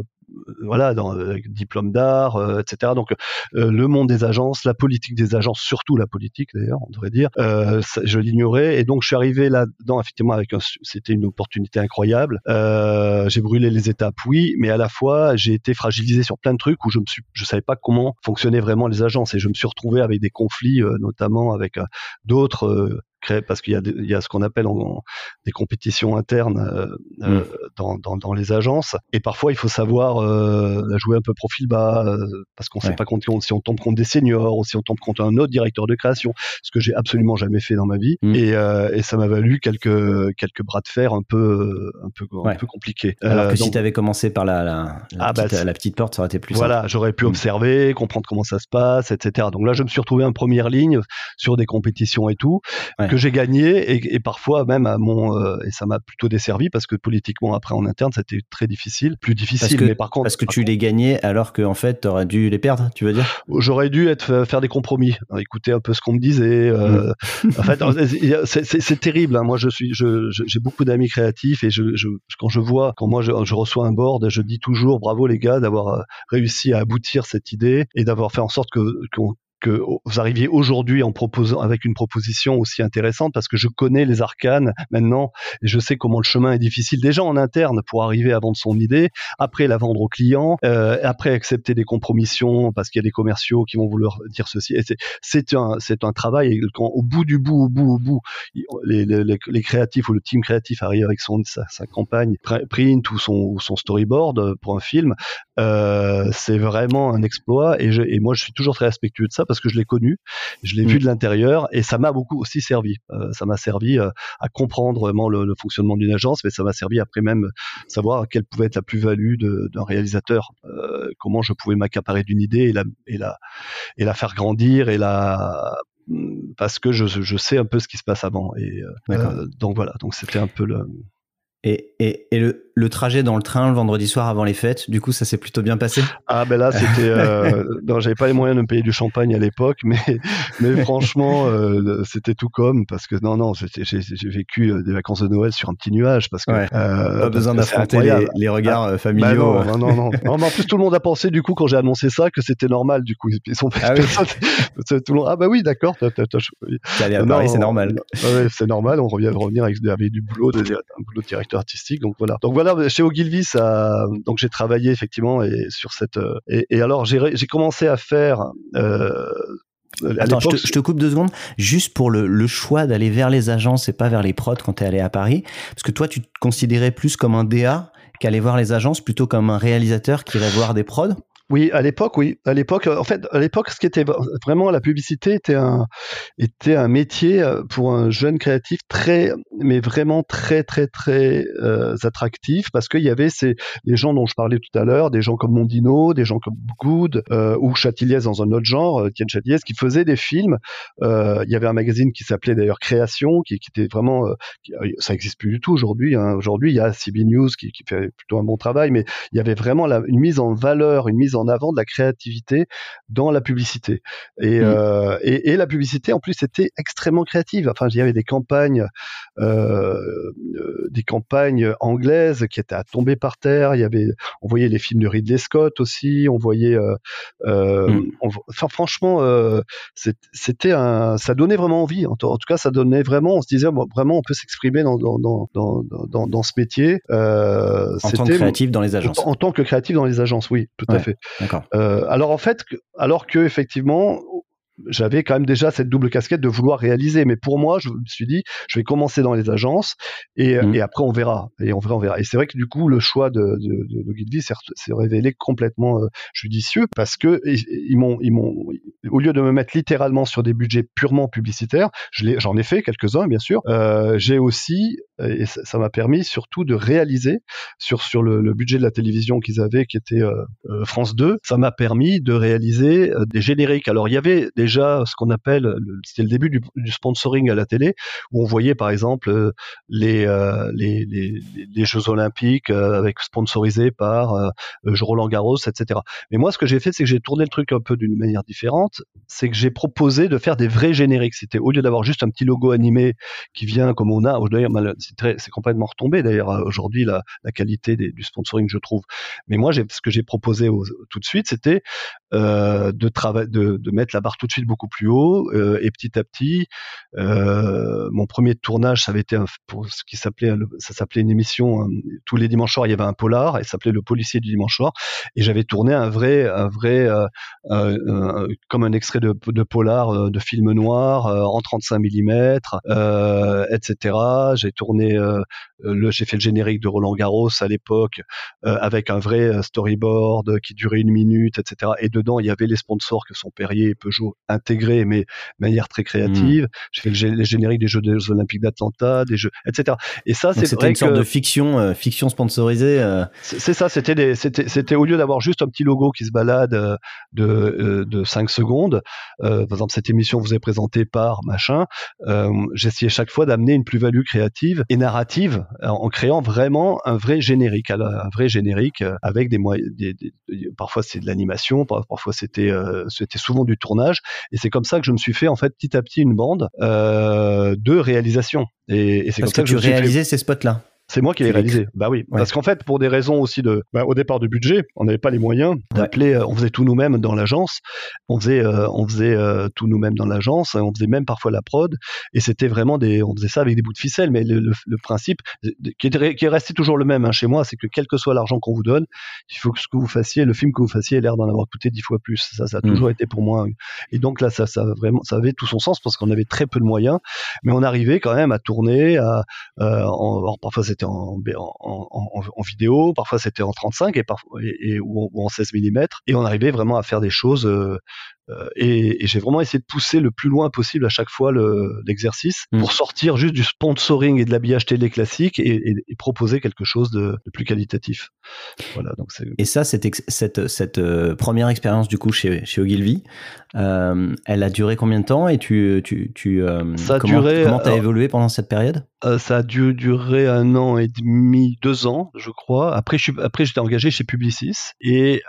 [0.63, 1.15] voilà, dans
[1.47, 2.93] diplôme d'art, etc.
[2.95, 3.13] Donc
[3.53, 7.29] le monde des agences, la politique des agences, surtout la politique d'ailleurs, on devrait dire,
[7.37, 12.39] euh, je l'ignorais et donc je suis arrivé là-dedans effectivement avec c'était une opportunité incroyable.
[12.47, 16.53] Euh, j'ai brûlé les étapes, oui, mais à la fois j'ai été fragilisé sur plein
[16.53, 19.39] de trucs où je me suis, je savais pas comment fonctionnaient vraiment les agences et
[19.39, 21.79] je me suis retrouvé avec des conflits, notamment avec
[22.25, 23.01] d'autres
[23.47, 25.03] parce qu'il y y a ce qu'on appelle en,
[25.45, 26.87] des compétitions internes euh,
[27.23, 27.45] euh, mm.
[27.77, 28.95] dans, dans, dans, les agences.
[29.13, 32.05] Et parfois, il faut savoir euh, jouer un peu profil bas
[32.55, 34.81] parce qu'on ne sait pas compte, si on tombe contre des seniors ou si on
[34.81, 37.97] tombe contre un autre directeur de création, ce que j'ai absolument jamais fait dans ma
[37.97, 38.17] vie.
[38.21, 38.35] Mm.
[38.35, 38.49] Et,
[38.93, 42.67] et, ça m'a valu quelques quelques bras de fer un peu un peu un peu
[42.67, 43.15] compliqués.
[43.21, 45.95] Alors que si tu avais commencé par la la, la, ah, bah, petite, la, petite,
[45.95, 46.55] porte, ça aurait été plus.
[46.55, 47.29] Voilà, j'aurais pu mm.
[47.29, 49.47] observer, comprendre comment ça se passe, etc.
[49.51, 50.99] Donc là, je me suis retrouvé en première ligne
[51.37, 52.61] sur des compétitions et tout
[53.09, 56.69] que j'ai gagné et, et, parfois même à mon euh, et ça m'a plutôt desservi
[56.69, 59.77] parce que politiquement après en interne c'était très difficile, plus difficile.
[59.77, 62.59] que, mais par contre parce que tu les gagnais alors qu'en fait t'aurais dû les
[62.59, 63.43] perdre, tu veux dire?
[63.57, 66.69] J'aurais dû être faire des compromis, écouter un peu ce qu'on me disait.
[66.69, 67.11] Euh,
[67.43, 67.49] mm.
[67.57, 69.35] en fait, c'est terrible.
[69.35, 69.43] Hein.
[69.43, 73.21] Moi, je suis, j'ai beaucoup d'amis créatifs et je, je, quand je vois, quand moi
[73.21, 76.79] je, je, reçois un board, je dis toujours bravo les gars d'avoir euh, réussi à
[76.79, 78.79] aboutir cette idée et d'avoir fait en sorte que
[79.15, 83.67] qu'on que vous arriviez aujourd'hui en proposant avec une proposition aussi intéressante parce que je
[83.67, 87.81] connais les arcanes maintenant et je sais comment le chemin est difficile déjà en interne
[87.87, 91.83] pour arriver à vendre son idée, après la vendre au client, euh, après accepter des
[91.83, 94.75] compromissions parce qu'il y a des commerciaux qui vont vouloir dire ceci.
[95.21, 98.21] C'est un c'est un travail et quand au bout du bout au bout au bout
[98.83, 102.35] les, les, les créatifs ou le team créatif arrive avec son sa, sa campagne
[102.69, 105.15] print ou son ou son storyboard pour un film,
[105.59, 109.33] euh, c'est vraiment un exploit et, je, et moi je suis toujours très respectueux de
[109.33, 110.19] ça parce que je l'ai connu,
[110.61, 110.99] je l'ai vu mm.
[110.99, 112.97] de l'intérieur et ça m'a beaucoup aussi servi.
[113.09, 116.71] Euh, ça m'a servi euh, à comprendre vraiment le, fonctionnement d'une agence, mais ça m'a
[116.71, 117.47] servi après même
[117.87, 119.37] savoir quelle pouvait être la plus-value
[119.73, 123.37] d'un réalisateur, euh, comment je pouvais m'accaparer d'une idée et la, et la
[123.97, 125.73] et la faire grandir et la
[126.55, 128.83] parce que je, je sais un peu ce qui se passe avant et
[129.59, 130.87] donc voilà donc c'était un peu le
[131.63, 134.89] et, et, et le, le, trajet dans le train le vendredi soir avant les fêtes,
[134.89, 136.01] du coup, ça s'est plutôt bien passé?
[136.25, 137.09] Ah ben là, c'était...
[137.09, 139.99] Euh, non, j'avais pas les moyens de me payer du champagne à l'époque, mais,
[140.61, 145.21] mais franchement, euh, c'était tout comme, parce que non, non, j'ai vécu euh, des vacances
[145.21, 146.51] de Noël sur un petit nuage, parce que...
[146.51, 149.55] Ouais, euh, pas besoin d'affronter les, les, regards ah, familiaux.
[149.59, 151.75] Bah non, non, non, en plus, tout le monde a pensé, du coup, quand j'ai
[151.75, 153.27] annoncé ça, que c'était normal, du coup.
[153.45, 154.03] Ils sont ah, oui.
[155.05, 155.97] tout le monde, ah bah oui, d'accord.
[157.01, 157.99] Allé à Paris, c'est normal.
[158.23, 161.59] Ouais, c'est normal, on revient revenir avec, avec du boulot, de, un boulot de directeur
[161.59, 162.01] artistique.
[162.01, 162.37] Donc voilà.
[162.41, 166.81] Donc voilà, chez Ogilvy, ça, donc j'ai travaillé effectivement et sur cette euh, et, et
[166.81, 168.51] alors j'ai j'ai commencé à faire.
[168.75, 169.31] Euh,
[170.19, 171.31] Attends, je te, je te, coupe deux secondes.
[171.57, 174.73] Juste pour le, le choix d'aller vers les agences et pas vers les prods quand
[174.73, 175.43] tu es allé à Paris.
[175.71, 179.25] Parce que toi, tu te considérais plus comme un DA qu'aller voir les agences plutôt
[179.27, 181.15] comme un réalisateur qui irait voir des prods
[181.51, 182.39] oui, à l'époque, oui.
[182.45, 184.05] À l'époque, en fait, à l'époque, ce qui était
[184.45, 185.87] vraiment la publicité était un
[186.37, 191.95] était un métier euh, pour un jeune créatif très, mais vraiment très très très euh,
[192.03, 195.23] attractif parce qu'il y avait ces les gens dont je parlais tout à l'heure, des
[195.23, 199.09] gens comme Mondino, des gens comme Good euh, ou Châtilliez dans un autre genre, euh,
[199.09, 200.57] Tienne Châtilliez, qui faisaient des films.
[201.01, 204.27] Euh, il y avait un magazine qui s'appelait d'ailleurs Création, qui, qui était vraiment,
[204.63, 206.15] qui, ça existe plus du tout aujourd'hui.
[206.15, 206.35] Hein.
[206.35, 209.37] Aujourd'hui, il y a CB News qui, qui, fait plutôt un bon travail, mais il
[209.37, 212.65] y avait vraiment la, une mise en valeur, une mise en avant de la créativité
[213.09, 214.01] dans la publicité.
[214.41, 214.63] Et, mmh.
[214.63, 217.69] euh, et, et, la publicité, en plus, était extrêmement créative.
[217.69, 218.85] Enfin, il y avait des campagnes,
[219.39, 219.95] euh,
[220.55, 223.75] euh, des campagnes anglaises qui étaient à tomber par terre.
[223.75, 224.07] Il y avait,
[224.41, 226.27] on voyait les films de Ridley Scott aussi.
[226.29, 228.11] On voyait, euh, mmh.
[228.21, 229.19] on, enfin, franchement,
[230.33, 232.05] c'était un, ça donnait vraiment envie.
[232.05, 233.35] En, tout cas, ça donnait vraiment.
[233.35, 236.53] On se disait bon, vraiment, on peut s'exprimer dans dans, dans, dans, dans, dans ce
[236.57, 236.99] métier.
[237.09, 239.19] en tant que créatif dans les agences.
[239.19, 241.17] En, en, tant que créatif dans les agences, oui, tout ouais, à fait.
[241.73, 242.63] Euh, alors en fait,
[242.97, 244.21] alors que effectivement,
[244.87, 247.25] j'avais quand même déjà cette double casquette de vouloir réaliser.
[247.25, 249.95] Mais pour moi, je me suis dit, je vais commencer dans les agences
[250.35, 250.75] et, mmh.
[250.75, 251.49] et après on verra.
[251.61, 252.19] Et on verra, on verra.
[252.19, 256.85] Et c'est vrai que du coup, le choix de, de, s'est révélé complètement euh, judicieux
[256.95, 258.53] parce que ils m'ont, ils m'ont,
[259.09, 262.81] au lieu de me mettre littéralement sur des budgets purement publicitaires, j'en ai, ai, fait
[262.81, 263.61] quelques-uns, bien sûr.
[263.67, 267.39] Euh, j'ai aussi et ça m'a permis surtout de réaliser
[267.77, 270.21] sur sur le, budget de la télévision qu'ils avaient, qui était
[270.85, 271.37] France 2.
[271.43, 273.87] Ça m'a permis de réaliser des génériques.
[273.87, 277.55] Alors il y avait déjà ce qu'on appelle, c'était le début du, du, sponsoring à
[277.55, 277.93] la télé,
[278.31, 279.51] où on voyait par exemple
[279.87, 280.25] les
[280.73, 281.39] les, les,
[281.73, 284.51] les, Jeux Olympiques avec sponsorisés par
[285.09, 285.99] Roland Garros, etc.
[286.31, 288.17] Mais moi, ce que j'ai fait, c'est que j'ai tourné le truc un peu d'une
[288.17, 289.01] manière différente.
[289.27, 291.35] C'est que j'ai proposé de faire des vrais génériques.
[291.35, 293.13] C'était au lieu d'avoir juste un petit logo animé
[293.53, 294.39] qui vient comme on a.
[294.49, 294.71] D'ailleurs,
[295.37, 297.21] c'est complètement retombé d'ailleurs euh, aujourd'hui la,
[297.53, 299.01] qualité du sponsoring, je trouve.
[299.47, 300.69] Mais moi, ce que j'ai proposé
[301.09, 301.81] tout de suite, c'était
[302.33, 306.23] euh, de, mettre la barre tout de suite beaucoup plus haut euh, et petit à
[306.23, 306.67] petit.
[307.15, 311.87] mon premier tournage, ça avait été pour ce qui s'appelait, ça s'appelait une émission
[312.25, 312.87] tous les dimanches soirs.
[312.87, 314.93] Il y avait un polar et ça s'appelait Le policier du dimanche soir.
[315.35, 317.09] Et j'avais tourné un vrai, un vrai,
[318.67, 322.59] comme un extrait de, de polar, de film noir en 35 mm,
[323.71, 324.15] etc.
[324.55, 328.21] J'ai tourné, le, j'ai fait le générique de Roland Garros à l'époque
[328.63, 331.91] avec un vrai storyboard qui durait une minute, etc.
[331.99, 335.25] Et dedans, il y avait les sponsors que sont Perrier et Peugeot intégrés, mais de
[335.59, 336.63] manière très créative.
[336.63, 336.67] Mmh.
[336.91, 339.97] J'ai fait le, générique des Jeux des Olympiques d'Atlanta, des Jeux, etc.
[340.25, 343.03] Et ça, c'est c'était une sorte de fiction, fiction sponsorisée.
[343.41, 343.89] C'est ça.
[343.89, 346.71] C'était au lieu d'avoir juste un petit logo qui se balade
[347.33, 349.01] de, de 5 secondes.
[349.39, 351.85] par exemple, cette émission vous est présentée par machin.
[352.27, 357.41] Euh, J'essayais chaque fois d'amener une plus-value créative et narrative en, créant vraiment un vrai
[357.41, 359.89] générique, un vrai générique euh, avec des moyens.
[359.95, 360.15] Des,
[360.77, 364.21] parfois c'est de l'animation, parfois c'était euh, c'était souvent du tournage.
[364.51, 366.35] Et c'est comme ça que je me suis fait en fait petit à petit une
[366.35, 368.65] bande euh, de réalisation.
[368.87, 370.81] Et, et c'est comme ça que, tu réalisais ces spots-là.
[371.09, 371.87] C'est moi qui l'ai réalisé.
[371.95, 374.83] Bah oui, parce qu'en fait, pour des raisons aussi de, bah, au départ de budget,
[374.95, 376.33] on n'avait pas les moyens d'appeler.
[376.33, 377.79] Euh, on faisait tout nous-mêmes dans l'agence.
[378.27, 380.75] On faisait, euh, on faisait euh, tout nous-mêmes dans l'agence.
[380.75, 381.95] On faisait même parfois la prod.
[382.33, 384.29] Et c'était vraiment des, on faisait ça avec des bouts de ficelle.
[384.29, 385.39] Mais le, le, principe
[385.97, 388.17] qui est, qui est, resté toujours le même hein, chez moi, c'est que quel que
[388.17, 389.05] soit l'argent qu'on vous donne,
[389.51, 391.49] il faut que ce que vous fassiez, le film que vous fassiez, ait l'air d'en
[391.49, 392.51] avoir coûté dix fois plus.
[392.55, 392.89] Ça, ça a mmh.
[392.89, 393.65] toujours été pour moi.
[394.11, 396.67] Et donc là, ça, ça vraiment, ça avait tout son sens parce qu'on avait très
[396.67, 397.17] peu de moyens,
[397.63, 399.17] mais on arrivait quand même à tourner.
[399.17, 399.43] À,
[399.79, 401.37] en, parfois c'était en,
[402.67, 406.71] vidéo, parfois c'était en 35 et, parfois, et, ou, en 16 mm, et on arrivait
[406.71, 407.65] vraiment à faire des choses
[408.49, 411.51] euh, et, j'ai vraiment essayé de pousser le plus loin possible à chaque fois
[412.05, 412.79] l'exercice mm.
[412.79, 417.37] pour sortir juste du sponsoring et de l'habillage télé classique et, proposer quelque chose de,
[417.53, 418.29] plus qualitatif.
[418.93, 423.23] Voilà, donc et ça, cette, cette, cette euh, première expérience du coup chez, chez Ogilvy,
[423.75, 426.63] euh, elle a duré combien de temps et tu, tu, tu
[426.97, 429.05] ça a comment tu as évolué pendant cette période?
[429.37, 432.95] Ça a dû durer un an et demi, deux ans, je crois.
[432.95, 435.41] Après j'étais engagé chez Publicis et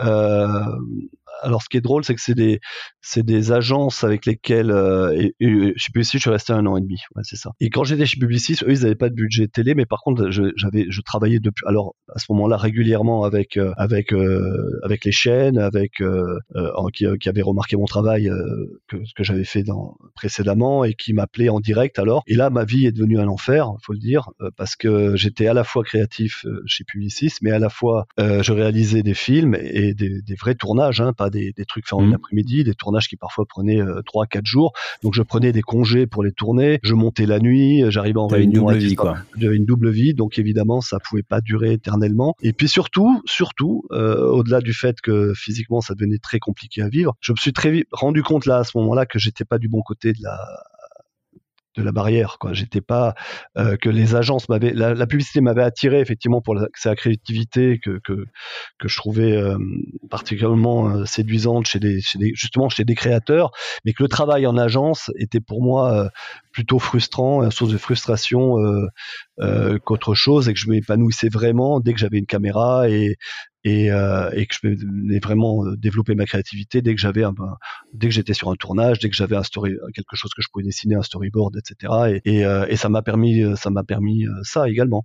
[1.43, 2.61] alors ce qui est drôle, c'est que c'est des
[3.01, 6.81] c'est des agences avec lesquelles euh, et, chez Publicis, je suis resté un an et
[6.81, 6.99] demi.
[7.15, 7.51] Ouais, c'est ça.
[7.61, 10.31] Et quand j'étais chez Publicis, eux, ils n'avaient pas de budget télé, mais par contre,
[10.31, 15.13] j'avais je travaillais depuis alors à ce moment-là régulièrement avec euh, avec euh, avec les
[15.13, 16.39] chaînes, avec euh,
[16.93, 18.31] qui, qui avaient remarqué mon travail
[18.89, 22.23] que que j'avais fait dans précédemment et qui m'appelaient en direct alors.
[22.27, 25.55] Et là, ma vie est devenue un enfer, faut le dire, parce que j'étais à
[25.55, 30.23] la fois créatif chez Publicis, mais à la fois je réalisais des films et des,
[30.23, 32.15] des vrais tournages, hein, pas des, trucs faits en mmh.
[32.15, 34.73] après-midi, des tournages qui parfois prenaient euh, trois, 4 jours.
[35.03, 38.71] Donc je prenais des congés pour les tourner, je montais la nuit, j'arrivais en réunion.
[38.71, 39.19] Une double vie, quoi.
[39.37, 42.35] J'avais une double vie, donc évidemment ça pouvait pas durer éternellement.
[42.41, 46.89] Et puis surtout, surtout, euh, au-delà du fait que physiquement ça devenait très compliqué à
[46.89, 49.59] vivre, je me suis très vite rendu compte là à ce moment-là que j'étais pas
[49.59, 50.39] du bon côté de la
[51.77, 52.53] de la barrière quoi.
[52.53, 53.15] J'étais pas
[53.57, 58.25] euh, que les agences m'avaient la, publicité m'avait attiré effectivement pour sa créativité que, que
[58.79, 59.57] que je trouvais euh,
[60.11, 63.53] particulièrement euh, séduisante chez des, chez des, justement chez des créateurs
[63.85, 66.11] mais que le travail en agence était pour moi
[66.53, 68.57] plutôt frustrant une source de frustration
[69.85, 73.17] qu'autre chose et que je m'épanouissais vraiment dès que j'avais une caméra et
[73.65, 77.35] et, euh, et que je vais vraiment euh, développer ma créativité dès que j'avais un,
[77.93, 80.49] dès que j'étais sur un tournage, dès que j'avais un story, quelque chose que je
[80.53, 82.21] pouvais dessiner, un storyboard, etc.
[82.25, 85.05] Et, euh, et ça m'a permis, ça m'a permis ça également.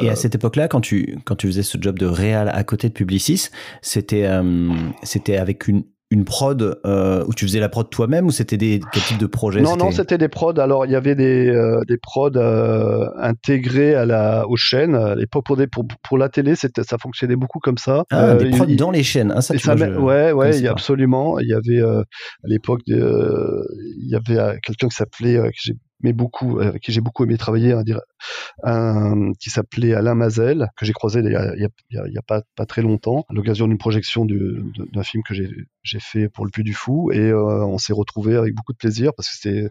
[0.00, 2.88] et à cette époque-là, quand tu quand tu faisais ce job de réal à côté
[2.88, 3.48] de Publicis,
[3.82, 4.28] c'était
[5.02, 8.80] c'était avec une une prod euh, où tu faisais la prod toi-même ou c'était des
[8.92, 9.60] quel type de projet?
[9.60, 10.58] Non non c'était des prods.
[10.58, 14.94] Alors il y avait des euh, des prods euh, intégrés à la aux chaînes.
[14.94, 18.04] À l'époque pour, pour pour la télé c'était ça fonctionnait beaucoup comme ça.
[18.10, 19.32] Ah, des prods dans les chaînes.
[19.34, 21.40] Ah, ça, tu ouais ouais il y a absolument.
[21.40, 22.04] Il y avait à
[22.44, 27.24] l'époque il y avait quelqu'un qui s'appelait que j'ai aimé beaucoup, avec qui j'ai beaucoup
[27.24, 27.84] aimé travailler, un,
[28.62, 32.42] un qui s'appelait Alain Mazel, que j'ai croisé il y a, il y a, pas,
[32.56, 36.64] pas très longtemps, à l'occasion d'une projection d'un film que j'ai fait pour le Puy
[36.64, 39.70] du Fou, et euh, on s'est retrouvé avec beaucoup de plaisir parce que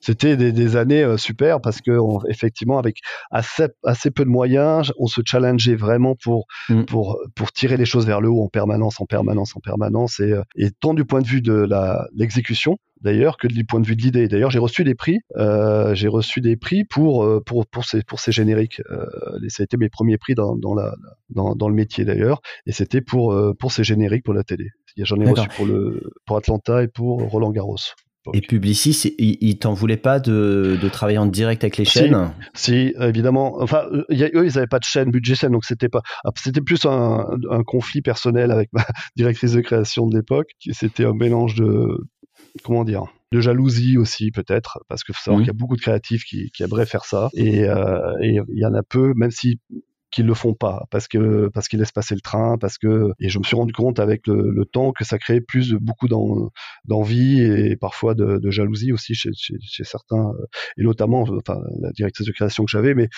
[0.00, 2.98] c'était des, des, années euh, super parce que on, effectivement avec
[3.30, 6.84] assez, assez peu de moyens, on se challengeait vraiment pour mm.
[6.84, 10.34] pour pour tirer les choses vers le haut en permanence, en permanence, en permanence, et,
[10.56, 11.68] et tant du point de vue de
[12.14, 14.28] l'exécution d'ailleurs que du point de vue de l'idée.
[14.28, 15.18] D'ailleurs, j'ai reçu des prix.
[15.36, 18.80] Euh, j'ai reçu des prix pour euh, pour pour ces pour ces génériques.
[18.90, 19.06] Euh,
[19.48, 20.94] ça a été mes premiers prix dans dans la
[21.30, 24.68] dans, dans le métier d'ailleurs, et c'était pour pour ces génériques pour la télé.
[24.98, 27.76] J'en ai reçu pour le pour Atlanta et pour Roland Garros.
[28.34, 32.34] Et Publicis, il, t'en voulait pas de, de, travailler en direct avec les chaînes?
[32.52, 33.56] Si, évidemment.
[33.62, 36.02] Enfin, eux, ils n'avaient pas de chaîne budget scène, donc c'était pas.
[36.24, 38.84] Ah, c'était plus un, un, conflit personnel avec ma
[39.16, 40.50] directrice de création de l'époque.
[40.70, 41.98] C'était un mélange de
[42.62, 45.80] comment dire de jalousie aussi peut-être parce que faut savoir qu'il y a beaucoup de
[45.80, 47.28] créatifs qui, qui aimeraient faire ça.
[47.34, 49.60] Et euh, il y en a peu même si
[50.10, 53.28] qu'ils le font pas parce que parce qu'ils laissent passer le train parce que et
[53.28, 57.40] je me suis rendu compte avec le, le temps que ça créait plus beaucoup d'envie
[57.40, 60.32] et parfois de, de jalousie aussi chez, chez, chez, certains
[60.76, 63.08] et notamment enfin la directrice de création que j'avais mais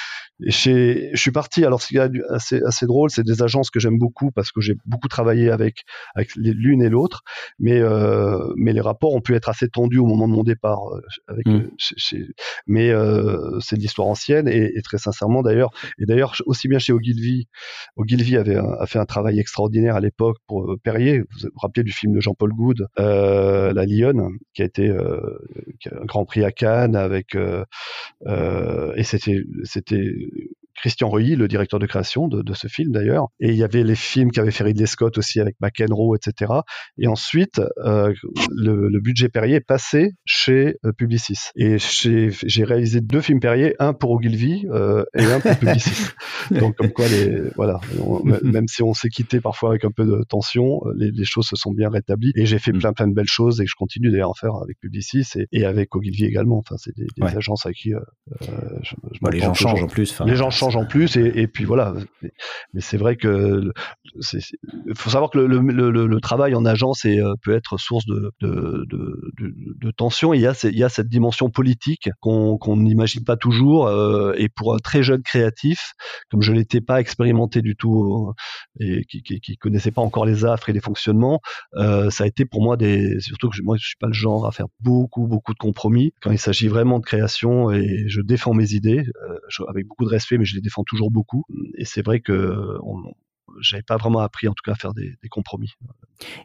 [0.49, 3.81] chez je suis parti alors ce qui est assez assez drôle c'est des agences que
[3.81, 7.23] j'aime beaucoup parce que j'ai beaucoup travaillé avec avec l'une et l'autre
[7.59, 10.95] mais euh, mais les rapports ont pu être assez tendus au moment de mon départ
[10.95, 11.71] euh, avec mmh.
[11.79, 12.27] chez,
[12.67, 16.79] mais euh, c'est de l'histoire ancienne et, et très sincèrement d'ailleurs et d'ailleurs aussi bien
[16.83, 17.49] chez Ogilvy.
[17.97, 21.21] Ogilvy avait fait un travail extraordinaire à l'époque pour euh, Perrier.
[21.21, 25.21] Vous vous rappelez du film de Jean-Paul Goud, euh, La Lionne, qui a été euh,
[25.91, 29.45] un Grand Prix à Cannes avec et c'était
[30.83, 33.29] Christian Reuilly, le directeur de création de, de ce film d'ailleurs.
[33.41, 36.53] Et il y avait les films qu'avait fait Ridley Scott aussi avec McEnroe, etc.
[36.99, 38.13] Et ensuite, euh,
[38.51, 41.39] le, le, budget Perrier est passé chez euh, Publicis.
[41.57, 46.09] Et j'ai réalisé deux films Perrier, un pour Ogilvy euh, et un pour Publicis.
[46.51, 47.81] Donc comme quoi, les, voilà,
[48.43, 51.57] même si on s'est quitté parfois avec un peu de tension, les, les choses se
[51.57, 52.33] sont bien rétablies.
[52.35, 52.79] Et j'ai fait mm.
[52.81, 55.47] plein plein de belles choses et je continue d'ailleurs à en faire avec Publicis et,
[55.53, 56.59] et, avec Ogilvy également.
[56.59, 57.99] Enfin, c'est des, des agences avec qui euh,
[58.83, 60.21] je, je bon, les gens changent en plus.
[60.25, 61.95] Les gens changent en plus et, puis voilà.
[62.73, 63.73] Mais c'est vrai que
[64.15, 70.35] il faut savoir que le, travail en agence euh, peut être source de, de, tension.
[70.35, 73.87] Il y a, il y cette dimension politique qu'on n'imagine pas toujours.
[73.87, 75.93] Euh, et pour un très jeune créatif,
[76.31, 78.33] comme je l'étais pas expérimenté du tout
[78.81, 81.41] euh, et qui, qui, qui, connaissait pas encore les affres et les fonctionnements,
[81.75, 83.21] ça a été pour moi des.
[83.21, 86.31] Surtout que moi, je suis pas le genre à faire beaucoup beaucoup de compromis quand
[86.31, 89.05] il s'agit vraiment de création et je défends mes idées
[89.69, 91.45] avec beaucoup de respect, mais je défends toujours beaucoup.
[91.77, 93.03] Et c'est vrai que on,
[93.61, 95.71] j'avais pas vraiment appris en tout cas à faire des, des compromis.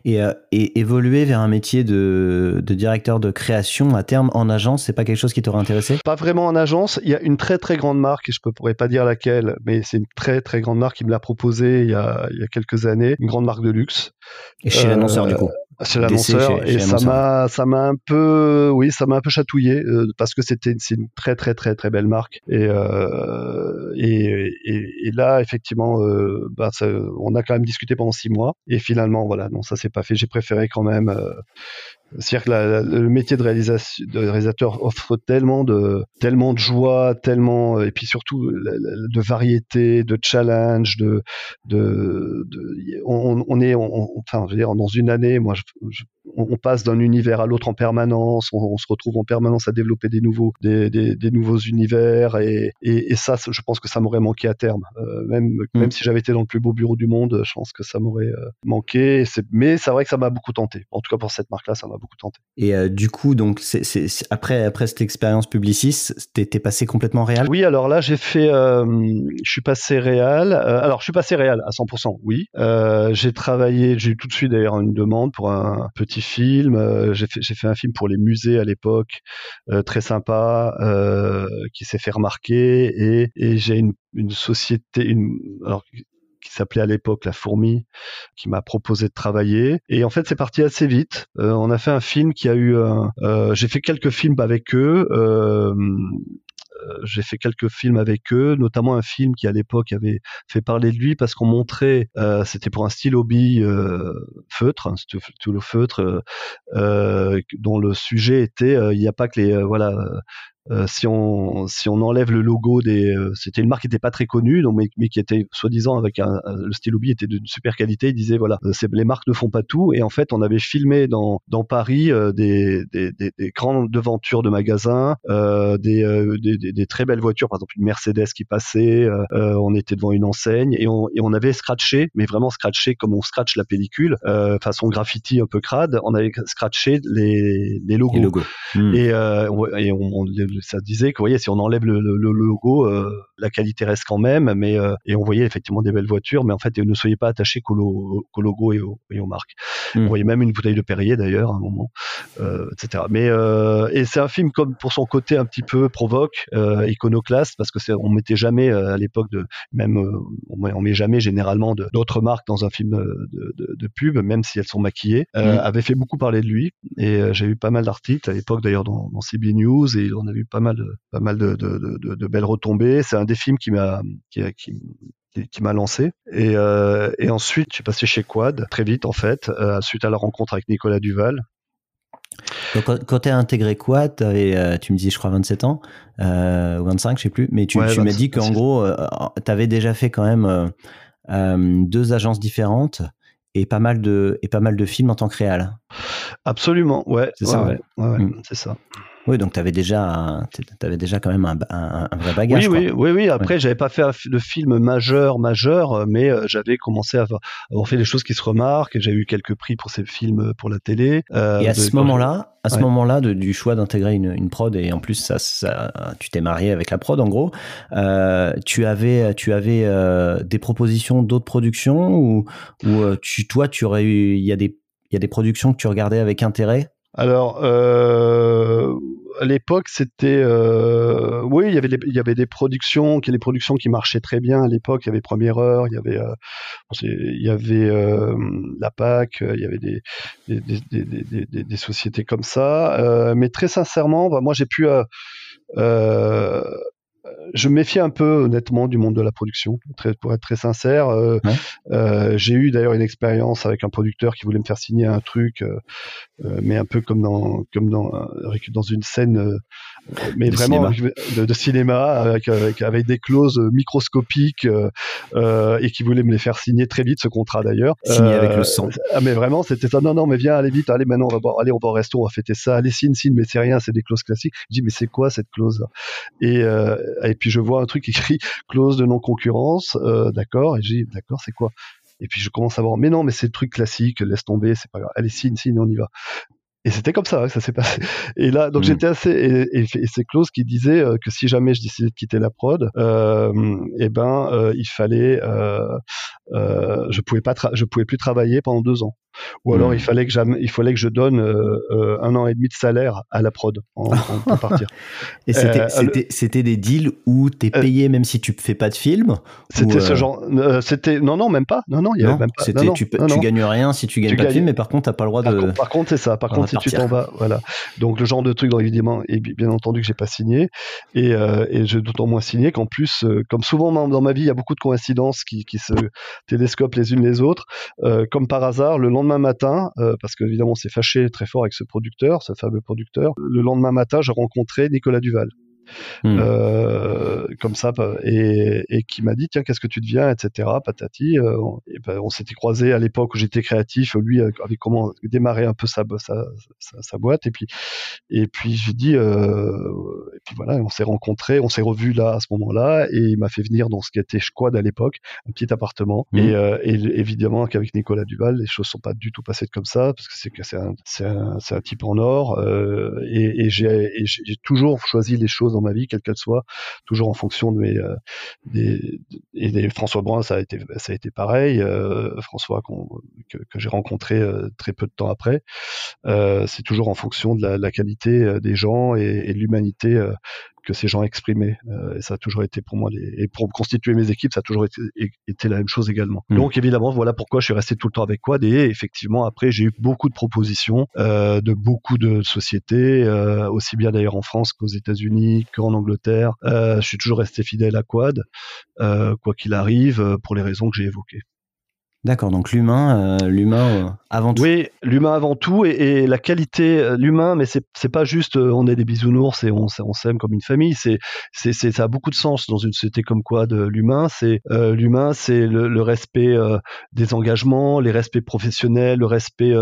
[0.06, 4.50] Et, euh, et, évoluer vers un métier de, de, directeur de création à terme en
[4.50, 6.00] agence, c'est pas quelque chose qui t'aurait intéressé?
[6.04, 7.00] Pas vraiment en agence.
[7.04, 9.56] Il y a une très très grande marque, et je ne pourrais pas dire laquelle,
[9.66, 12.40] mais c'est une très très grande marque qui me l'a proposé il y, a, il
[12.40, 14.12] y a quelques années, une grande marque de luxe.
[14.64, 15.50] Et chez euh, l'annonceur du coup?
[15.84, 16.68] Chez l'annonceur.
[16.68, 20.34] et ça m'a ça m'a un peu oui ça m'a un peu chatouillé euh, parce
[20.34, 22.40] que c'était c'est une très très très très belle marque.
[22.48, 26.88] Et euh, et, et, et, là effectivement euh, bah, ça,
[27.20, 28.54] on a quand même discuté pendant six mois.
[28.68, 30.16] Et finalement voilà non ça s'est pas fait.
[30.16, 31.34] J'ai préféré quand même euh,
[32.20, 37.82] c'est-à-dire que le métier de, réalisation, de réalisateur offre tellement de, tellement de joie, tellement,
[37.82, 41.22] et puis surtout de variété, de challenge, de,
[41.66, 46.04] de, de on, on, est, on, enfin, je veux dire, dans une année, moi, je,
[46.36, 50.10] on, passe d'un univers à l'autre en permanence, on, se retrouve en permanence à développer
[50.10, 54.00] des nouveaux, des, des, des nouveaux univers, et, et, et, ça, je pense que ça
[54.00, 54.82] m'aurait manqué à terme.
[54.98, 55.80] Euh, même, mm.
[55.80, 58.00] même si j'avais été dans le plus beau bureau du monde, je pense que ça
[58.00, 59.24] m'aurait euh, manqué.
[59.52, 60.86] Mais c'est vrai que ça m'a beaucoup tenté.
[60.92, 62.40] En tout cas, pour cette marque-là, ça m'a beaucoup tenté.
[62.58, 66.86] Et euh, du coup, donc, c'est, c'est, après, après cette expérience Publicis, t'es, t'es passé
[66.86, 68.86] complètement réel Oui, alors là, j'ai fait, euh,
[69.44, 70.54] je suis passé réel.
[70.54, 72.48] Euh, alors, je suis passé réel à 100%, oui.
[73.14, 77.14] j'ai travaillé, j'ai eu tout de suite d'ailleurs une demande pour un petit film.
[77.14, 79.22] j'ai, fait, j'ai fait un film pour les musées à l'époque,
[79.86, 80.74] très sympa,
[81.74, 82.86] qui s'est fait remarquer.
[82.88, 85.84] Et, et j'ai une, une société, une, alors,
[86.48, 87.86] qui s'appelait à l'époque La Fourmi,
[88.36, 89.80] qui m'a proposé de travailler.
[89.90, 91.28] Et en fait, c'est parti assez vite.
[91.40, 92.76] Euh, on a fait un film qui a eu...
[92.76, 95.08] Euh, j'ai fait quelques films avec eux.
[95.12, 95.74] Euh,
[97.04, 100.92] j'ai fait quelques films avec eux, notamment un film qui à l'époque avait fait parler
[100.92, 104.14] de lui parce qu'on montrait, euh, c'était pour un style hobby euh,
[104.50, 106.24] feutre, un stylo feutre,
[106.76, 109.94] euh, dont le sujet était, il n'y a pas que les, voilà,
[110.88, 114.26] si on si on enlève le logo des, c'était une marque qui n'était pas très
[114.26, 118.10] connue, donc mais, qui était soi-disant avec un, le stylo était de super qualité.
[118.10, 118.60] Il disait voilà,
[118.92, 119.94] les marques ne font pas tout.
[119.94, 124.42] Et en fait, on avait filmé dans dans Paris des, des, des, des grandes devantures
[124.42, 129.08] de magasins, des, des, des, très belles voitures, par exemple une Mercedes qui passait.
[129.32, 133.14] on était devant une enseigne et on, et on avait scratché, mais vraiment scratché comme
[133.14, 134.18] on scratch la pellicule,
[134.62, 136.00] façon graffiti un peu crade.
[136.04, 138.22] On avait scratché les, les logos.
[138.22, 138.44] logos.
[138.76, 138.94] Hmm.
[138.94, 140.26] Et, euh, et on,
[140.62, 144.04] ça disait que, vous voyez, si on enlève le, le, logo, euh, la qualité reste
[144.06, 146.94] quand même, mais euh, et on voyait effectivement des belles voitures, mais en fait, ne
[146.94, 147.76] soyez pas attachés qu'au,
[148.38, 148.80] logo et,
[149.12, 149.54] et aux marques.
[149.96, 150.06] Hmm.
[150.06, 151.92] On voyait même une bouteille de Perrier d'ailleurs à un moment,
[152.40, 153.06] euh, etc.
[153.10, 156.46] Mais euh, et c'est un film comme pour son côté un petit peu provoque,
[156.88, 159.98] iconoclaste, parce que c'est, on mettait jamais à l'époque de même
[160.50, 164.60] on, met jamais généralement d'autres marques dans un film de, de, de, pub, même si
[164.60, 165.26] elles sont maquillées.
[165.34, 165.58] Hmm.
[165.62, 168.84] Avait fait beaucoup parler de lui et j'ai eu pas mal d'articles à l'époque d'ailleurs
[168.84, 171.98] dans, dans, CB News et on a vu pas mal de, pas mal de, de,
[172.16, 173.04] de belles retombées.
[173.04, 174.74] C'est un des films qui m'a qui, qui,
[175.46, 176.12] qui m'a lancé.
[176.32, 180.06] Et, euh, et ensuite, je suis passé chez Quad très vite en fait, euh, suite
[180.06, 181.42] à la rencontre avec Nicolas Duval.
[182.76, 185.82] Donc, quand, tu as intégré Quad, euh, tu me dis, je crois, 27 ans,
[186.20, 188.86] euh, ou 25, je sais plus, mais tu, tu m'as dit qu'en gros,
[189.44, 190.72] tu avais déjà fait quand même
[191.88, 193.02] deux agences différentes
[193.54, 195.78] et pas mal de et pas mal de films en tant que réal.
[196.48, 197.32] Absolument, ouais.
[197.36, 197.78] C'est ça, ouais.
[197.98, 198.42] ouais, mm.
[198.48, 198.78] c'est ça.
[199.28, 200.48] Oui, donc tu avais déjà,
[200.82, 202.70] avais déjà quand même un, un, vrai bagage.
[202.70, 203.30] Oui, oui, oui, oui.
[203.30, 207.42] Après, j'avais pas fait de film majeur, majeur, mais euh, j'avais commencé à avoir,
[207.88, 208.98] fait des choses qui se remarquent.
[209.00, 211.24] J'ai eu quelques prix pour ces films pour la télé.
[211.34, 214.92] Euh, et à ce moment-là, à ce moment-là, du choix d'intégrer une, une, prod et
[214.92, 217.52] en plus ça, ça tu t'es marié avec la prod en gros.
[217.92, 222.46] Euh, tu avais, tu avais euh, des propositions d'autres productions ou,
[222.86, 224.78] ou euh, tu, toi, tu aurais eu, il y a des,
[225.12, 226.90] il y a des productions que tu regardais avec intérêt?
[227.14, 228.94] Alors, euh,
[229.42, 233.74] à l'époque, c'était, euh, oui, il y avait il y avait des productions, qui productions
[233.74, 235.02] qui marchaient très bien à l'époque.
[235.06, 236.34] Il y avait Première Heure, il y avait, euh,
[237.02, 237.90] il y avait
[238.80, 240.02] la PAC, il y avait des
[240.48, 243.34] des, des, des, sociétés comme ça.
[243.36, 244.88] Mais très sincèrement, bah, moi, j'ai pu
[247.54, 249.80] je me méfie un peu honnêtement du monde de la production,
[250.22, 251.10] pour être très sincère.
[251.10, 251.40] Euh,
[251.92, 255.20] euh, j'ai eu d'ailleurs une expérience avec un producteur qui voulait me faire signer un
[255.20, 255.80] truc, euh,
[256.62, 258.12] mais un peu comme dans comme dans
[258.74, 259.60] dans une scène
[260.38, 264.90] mais vraiment De, cinéma avec, avec, des clauses microscopiques euh,
[265.36, 267.96] euh, et qui voulait me les faire signer très vite ce contrat d'ailleurs.
[268.04, 268.90] Signé avec le sang.
[269.14, 270.02] Ah, mais vraiment c'était ça.
[270.02, 272.20] Non non mais viens allez vite allez maintenant on va allez on va au resto
[272.20, 274.54] on va fêter ça allez signe signe mais c'est rien c'est des clauses classiques.
[274.70, 275.86] Je dis mais c'est quoi cette clause?
[276.42, 276.62] Et
[277.24, 279.98] et puis je vois un truc écrit clause de non concurrence
[280.34, 281.72] d'accord et je dis d'accord c'est quoi?
[282.20, 284.74] Et puis je commence à voir, mais non, mais c'est le truc classique, laisse tomber,
[284.74, 285.12] c'est pas grave.
[285.16, 286.08] Allez, signe, signe, on y va.
[286.86, 288.02] Et c'était comme ça que ça s'est passé.
[288.38, 288.86] Et là, donc mm.
[288.86, 292.14] j'étais assez et, et, c'est Klaus qui disait euh, que si jamais je décidais de
[292.14, 295.98] quitter la prod, euh, eh ben euh, il fallait, euh,
[296.54, 299.16] euh je pouvais pas, je pouvais plus travailler pendant deux ans
[299.66, 300.00] ou alors il hmm.
[300.00, 303.24] fallait que il fallait que je donne euh, euh, un an et demi de salaire
[303.32, 304.10] à la prod en,
[304.46, 304.88] pour partir.
[305.48, 308.90] Et c'était euh, c'était des deals où tu es payé même si tu fais pas
[308.90, 309.38] de film
[309.70, 310.44] C'était ce genre
[310.82, 311.82] c'était non non même pas.
[311.88, 312.84] Non non il y avait même pas.
[312.84, 315.14] non, tu, tu gagnes rien si tu gagnes pas de film mais par contre t'as
[315.14, 316.38] pas le droit de par contre, c'est ça.
[316.38, 317.60] Par contre si tu t'en vas voilà.
[318.00, 320.70] Donc le genre de truc évidemment et bien entendu que j'ai pas signé.
[321.14, 324.50] Et, et j'ai d'autant moins signé qu'en plus comme souvent dans, ma vie il y
[324.50, 325.94] a beaucoup de coïncidences qui, qui se
[326.48, 327.66] télescopent les unes les autres.
[328.32, 331.64] Comme par hasard le lendemain lendemain matin, euh, parce qu'évidemment, on s'est fâché très fort
[331.64, 333.34] avec ce producteur, ce fameux producteur.
[333.38, 335.50] Le lendemain matin, j'ai rencontré Nicolas Duval.
[336.24, 336.38] Hmm.
[336.40, 337.92] Euh, comme ça,
[338.24, 340.70] et, et qui m'a dit tiens qu'est-ce que tu deviens, etc.
[340.84, 341.40] Patati.
[341.40, 341.58] Euh,
[342.06, 345.88] ben, on s'était croisé à l'époque où j'étais créatif, lui avait comment démarrer un peu
[345.88, 346.36] sa, sa,
[347.02, 347.68] sa, boîte, et puis
[348.30, 349.92] et puis j'ai dit euh,
[350.36, 353.38] et puis voilà, on s'est rencontrés, on s'est revus là à ce moment-là, et il
[353.38, 355.18] m'a fait venir dans ce qui était Quad à l'époque,
[355.48, 356.38] un petit appartement, hmm.
[356.38, 359.86] et, euh, et, évidemment qu'avec Nicolas Duval, les choses sont pas du tout passées comme
[359.86, 360.34] ça, parce que
[360.64, 365.76] c'est un, un, un, type en or, euh, et, et j'ai toujours choisi les choses
[365.78, 366.64] dans ma vie, quelle qu'elle soit,
[367.06, 368.16] toujours en fonction de mes euh,
[368.66, 369.20] des,
[369.54, 371.82] et François Brun, ça a été ça a été pareil.
[371.82, 372.82] Euh, François
[373.50, 375.64] que, j'ai rencontré euh, très peu de temps après,
[376.68, 380.20] c'est toujours en fonction de la, la qualité des gens et, et de l'humanité
[380.88, 381.78] que ces gens exprimaient.
[381.90, 384.62] Euh, et ça a toujours été pour moi, les, et pour constituer mes équipes, ça
[384.62, 385.02] a toujours été,
[385.48, 386.46] été la même chose également.
[386.50, 386.56] Hmm.
[386.56, 388.64] Donc évidemment, voilà pourquoi je suis resté tout le temps avec Quad.
[388.64, 393.98] Et effectivement, après, j'ai eu beaucoup de propositions euh, de beaucoup de sociétés, euh, aussi
[393.98, 396.54] bien d'ailleurs en France qu'aux États-Unis, qu'en Angleterre.
[396.64, 398.44] Euh, je suis toujours resté fidèle à Quad,
[399.02, 401.42] euh, quoi qu'il arrive, pour les raisons que j'ai évoquées.
[402.24, 404.64] D'accord, donc l'humain, euh, l'humain euh, avant tout.
[404.64, 408.88] Oui, l'humain avant tout et, la qualité, euh, l'humain, mais c'est c'est pas juste on
[408.88, 410.96] est des bisounours et on, on s'aime comme une famille.
[410.96, 411.20] C'est
[411.54, 414.28] c'est ça a beaucoup de sens dans une société comme quoi de l'humain.
[414.30, 416.56] C'est l'humain, c'est le, respect
[417.14, 419.74] des engagements, les respects professionnels, le respect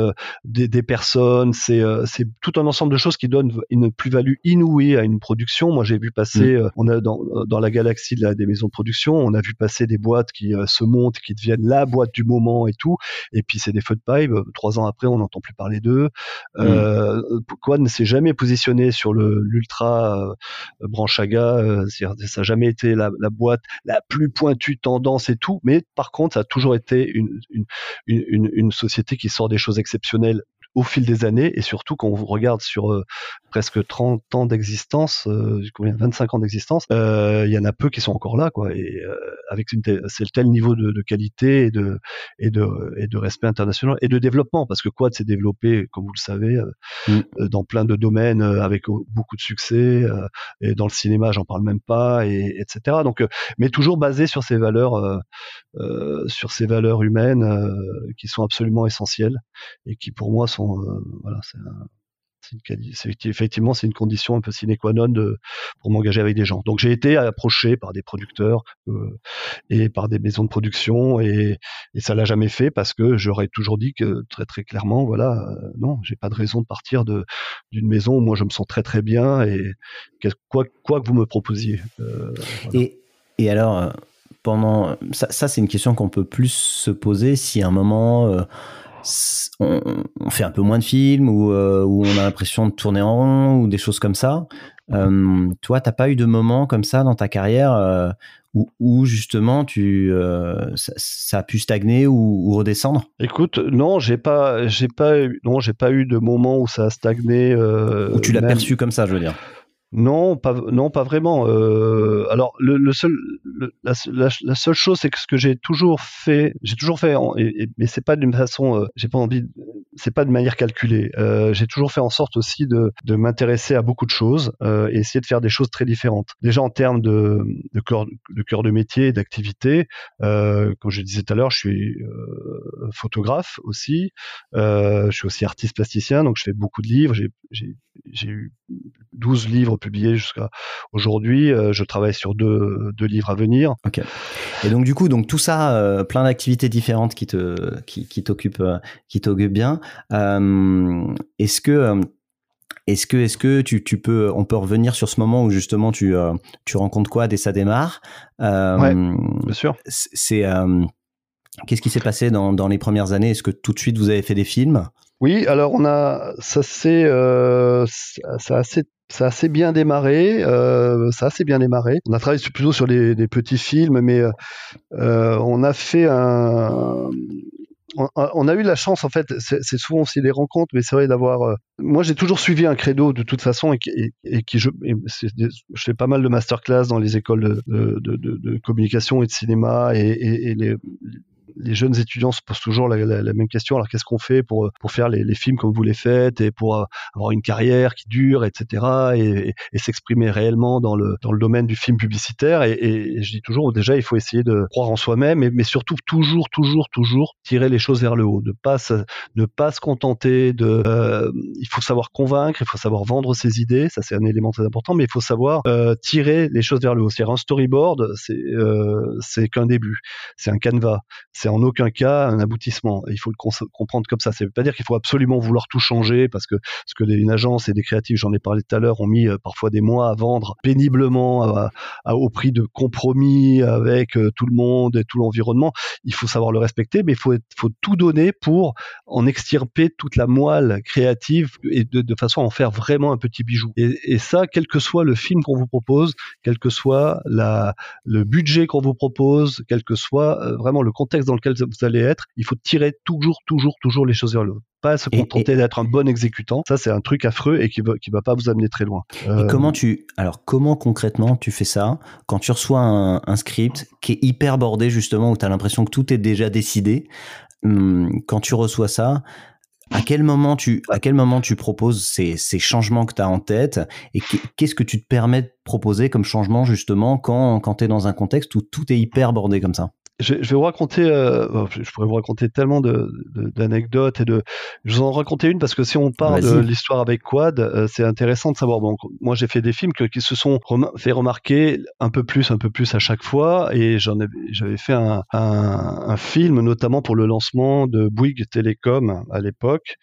[0.43, 1.53] des, des, personnes.
[1.53, 5.71] C'est c'est tout un ensemble de choses qui donnent une plus-value inouïe à une production.
[5.71, 6.69] Moi, j'ai vu passer, mm.
[6.75, 9.55] on a dans dans la galaxie de la, des maisons de production, on a vu
[9.55, 12.97] passer des boîtes qui se montent, qui deviennent la boîte du moment et tout.
[13.31, 14.27] Et puis c'est des feux de paille.
[14.27, 16.09] Euh, trois ans après, on n'entend plus parler d'eux.
[16.55, 16.61] Mm.
[16.61, 17.21] Euh,
[17.61, 20.33] Quad ne s'est jamais positionné sur le l'ultra euh,
[20.81, 21.57] branchaga.
[21.57, 25.59] Euh, ça n'a jamais été la, la, boîte la plus pointue tendance et tout.
[25.63, 27.65] Mais par contre, ça a toujours été une, une,
[28.07, 30.41] une, une société qui sort des choses exceptionnelles
[30.75, 33.03] au fil des années et surtout quand on regarde sur euh,
[33.55, 37.89] presque 30 ans d'existence, euh, combien 25 ans d'existence, euh, il y en a peu
[37.89, 39.15] qui sont encore là quoi et euh,
[39.49, 41.97] avec une c'est le tel niveau de, de, qualité et de
[42.37, 42.67] et de
[42.97, 46.19] et de respect international et de développement parce que Quad s'est développé comme vous le
[46.19, 46.61] savez
[47.07, 47.47] mm.
[47.47, 50.05] dans plein de domaines avec beaucoup de succès
[50.59, 53.23] et dans le cinéma j'en parle même pas et etc donc
[53.57, 55.21] mais toujours basé sur ces valeurs
[56.27, 57.45] sur ces valeurs humaines
[58.17, 59.37] qui sont absolument essentielles
[59.85, 61.57] et qui pour moi sont euh, voilà, c'est
[63.25, 65.13] effectivement c'est une condition un peu sine qua non
[65.79, 66.61] pour m'engager avec des gens.
[66.65, 69.17] Donc j'ai été approché par des producteurs euh,
[69.69, 71.57] et par des maisons de production et,
[71.93, 75.47] et ça l'a jamais fait parce que j'aurais toujours dit que très très clairement voilà
[75.49, 77.25] euh, non j'ai pas de raison de partir de
[77.71, 79.73] d'une maison où moi je me sens très très bien et
[80.49, 81.81] quoi quoi que vous me proposiez.
[82.73, 82.99] et,
[83.37, 83.93] et alors
[84.43, 88.45] pendant ça, ça c'est une question qu'on peut plus se poser si à un moment
[89.59, 93.01] on, fait un peu moins de films ou euh, où on a l'impression de tourner
[93.01, 94.47] en rond ou des choses comme ça.
[94.91, 98.11] Euh, toi, t'as pas eu de moment comme ça dans ta carrière euh,
[98.79, 100.13] où, justement tu
[100.75, 103.05] ça, a pu stagner ou, redescendre?
[103.19, 106.89] Écoute, non, j'ai pas, j'ai pas, non, j'ai pas eu de moment où ça a
[106.89, 107.55] stagné.
[107.55, 109.35] où tu l'as perçu comme ça, je veux dire?
[109.95, 111.47] Non, pas non, pas vraiment.
[111.47, 113.13] Euh, alors le, seul,
[113.81, 113.93] la,
[114.55, 117.15] seule chose, c'est que ce que j'ai toujours fait, j'ai toujours fait,
[117.77, 119.43] mais c'est pas d'une façon, euh, j'ai pas envie,
[119.95, 121.11] c'est pas de manière calculée.
[121.17, 125.21] Euh, j'ai toujours fait en sorte aussi de, m'intéresser à beaucoup de choses et essayer
[125.21, 126.27] de faire des choses très différentes.
[126.41, 127.45] Déjà en termes de
[127.85, 129.87] cœur de, cœur de métier, d'activité,
[130.19, 131.95] comme je disais tout à l'heure, je suis
[132.91, 134.11] photographe aussi,
[134.53, 137.15] je suis aussi artiste plasticien, donc je fais beaucoup de livres.
[137.51, 138.51] J'ai eu
[139.13, 140.49] 12 livres publiés jusqu'à
[140.91, 141.51] aujourd'hui.
[141.51, 143.75] Euh, je travaille sur deux, deux, livres à venir.
[143.85, 144.01] Ok.
[144.63, 148.23] Et donc du coup, donc tout ça, euh, plein d'activités différentes qui te qui, qui
[148.23, 149.79] t'occupent euh, qui t'occupent bien.
[150.11, 152.01] est-ce que
[152.87, 155.91] est-ce que, est-ce que tu, tu, peux, on peut revenir sur ce moment où justement
[155.91, 156.13] tu,
[156.65, 157.99] tu rencontres quoi et ça démarre?
[158.41, 159.13] Euh,
[159.43, 159.75] bien sûr.
[159.87, 160.43] C'est
[161.65, 163.31] qu'est-ce qui s'est passé dans, dans les premières années?
[163.31, 164.87] Est-ce que tout de suite vous avez fait des films?
[165.19, 167.05] Oui, alors on a, ça c'est,
[168.37, 170.43] ça assez ça a assez bien démarré.
[170.43, 171.99] Euh, ça a assez bien démarré.
[172.07, 174.31] On a travaillé plutôt sur des, petits films, mais euh,
[174.93, 177.09] euh, on a fait un.
[178.15, 181.07] On, a eu la chance, en fait, c'est souvent aussi des rencontres, mais c'est vrai
[181.07, 181.55] d'avoir.
[181.79, 185.49] moi, j'ai toujours suivi un credo de toute façon, et, qui je, je
[185.81, 189.95] fais pas mal de masterclass dans les écoles de, de, de communication et de cinéma,
[189.95, 190.75] et, les,
[191.57, 193.75] les jeunes étudiants se posent toujours la, même question.
[193.75, 196.75] Alors qu'est-ce qu'on fait pour pour faire les, films comme vous les faites et pour
[196.75, 196.83] euh,
[197.15, 199.13] avoir une carrière qui dure, etc.
[199.15, 202.63] Et, s'exprimer réellement dans le dans le domaine du film publicitaire?
[202.63, 206.49] Et, je dis toujours déjà il faut essayer de croire en soi-même, mais, surtout toujours
[206.49, 209.03] toujours toujours tirer les choses vers le haut, ne pas se,
[209.35, 210.83] ne pas se contenter de.
[210.85, 214.51] Euh, il faut savoir convaincre, il faut savoir vendre ses idées, ça c'est un élément
[214.51, 217.09] très important, mais il faut savoir euh, tirer les choses vers le haut.
[217.09, 219.99] C'est-à-dire un storyboard, c'est euh, c'est qu'un début,
[220.37, 220.99] c'est un canevas
[221.45, 223.03] c'est en aucun cas un aboutissement.
[223.07, 224.31] il faut le comprendre comme ça.
[224.31, 226.55] Ça veut pas dire qu'il faut absolument vouloir tout changer parce que
[226.87, 229.27] ce que une agence et des créatifs, j'en ai parlé tout à l'heure, ont mis
[229.27, 231.69] euh, parfois des mois à vendre péniblement
[232.07, 235.71] au prix de compromis avec euh, tout le monde et tout l'environnement.
[236.03, 237.35] Il faut savoir le respecter, mais il faut,
[237.81, 238.73] tout donner pour
[239.05, 243.43] en extirper toute la moelle créative et de, façon à en faire vraiment un petit
[243.43, 243.71] bijou.
[243.77, 248.65] Et, ça, quel que soit le film qu'on vous propose, quel que soit le budget
[248.65, 252.25] qu'on vous propose, quel que soit euh, vraiment le contexte dans lequel vous allez être,
[252.37, 254.61] il faut tirer toujours, toujours, toujours les choses vers le haut.
[254.81, 256.63] Pas se contenter d'être un bon exécutant.
[256.67, 259.01] Ça, c'est un truc affreux et qui va, qui va pas vous amener très loin.
[259.25, 263.87] Et euh, comment tu, alors, comment concrètement tu fais ça quand tu reçois un, script
[264.01, 267.07] qui est hyper bordé, justement, où tu as l'impression que tout est déjà décidé?
[267.63, 269.23] Hum, quand tu reçois ça,
[269.91, 273.29] à quel moment tu, à quel moment tu proposes ces, ces changements que tu as
[273.29, 273.79] en tête?
[274.13, 274.21] Et
[274.55, 278.07] qu'est-ce que tu te permets de proposer comme changement justement quand, quand tu es dans
[278.07, 279.91] un contexte où tout est hyper bordé comme ça?
[280.19, 284.43] Je, vais vous raconter, euh, je pourrais vous raconter tellement d'anecdotes et de.
[284.85, 287.87] Je vous en raconter une parce que si on parle de l'histoire avec Quad, euh,
[287.91, 288.79] c'est intéressant de savoir.
[288.79, 290.59] Bon, moi j'ai fait des films qui se sont
[290.95, 294.15] fait remarquer un peu plus, un peu plus à chaque fois, et j'en
[294.51, 299.97] j'avais fait un, un, film notamment pour le lancement de Bouygues Télécom à l'époque.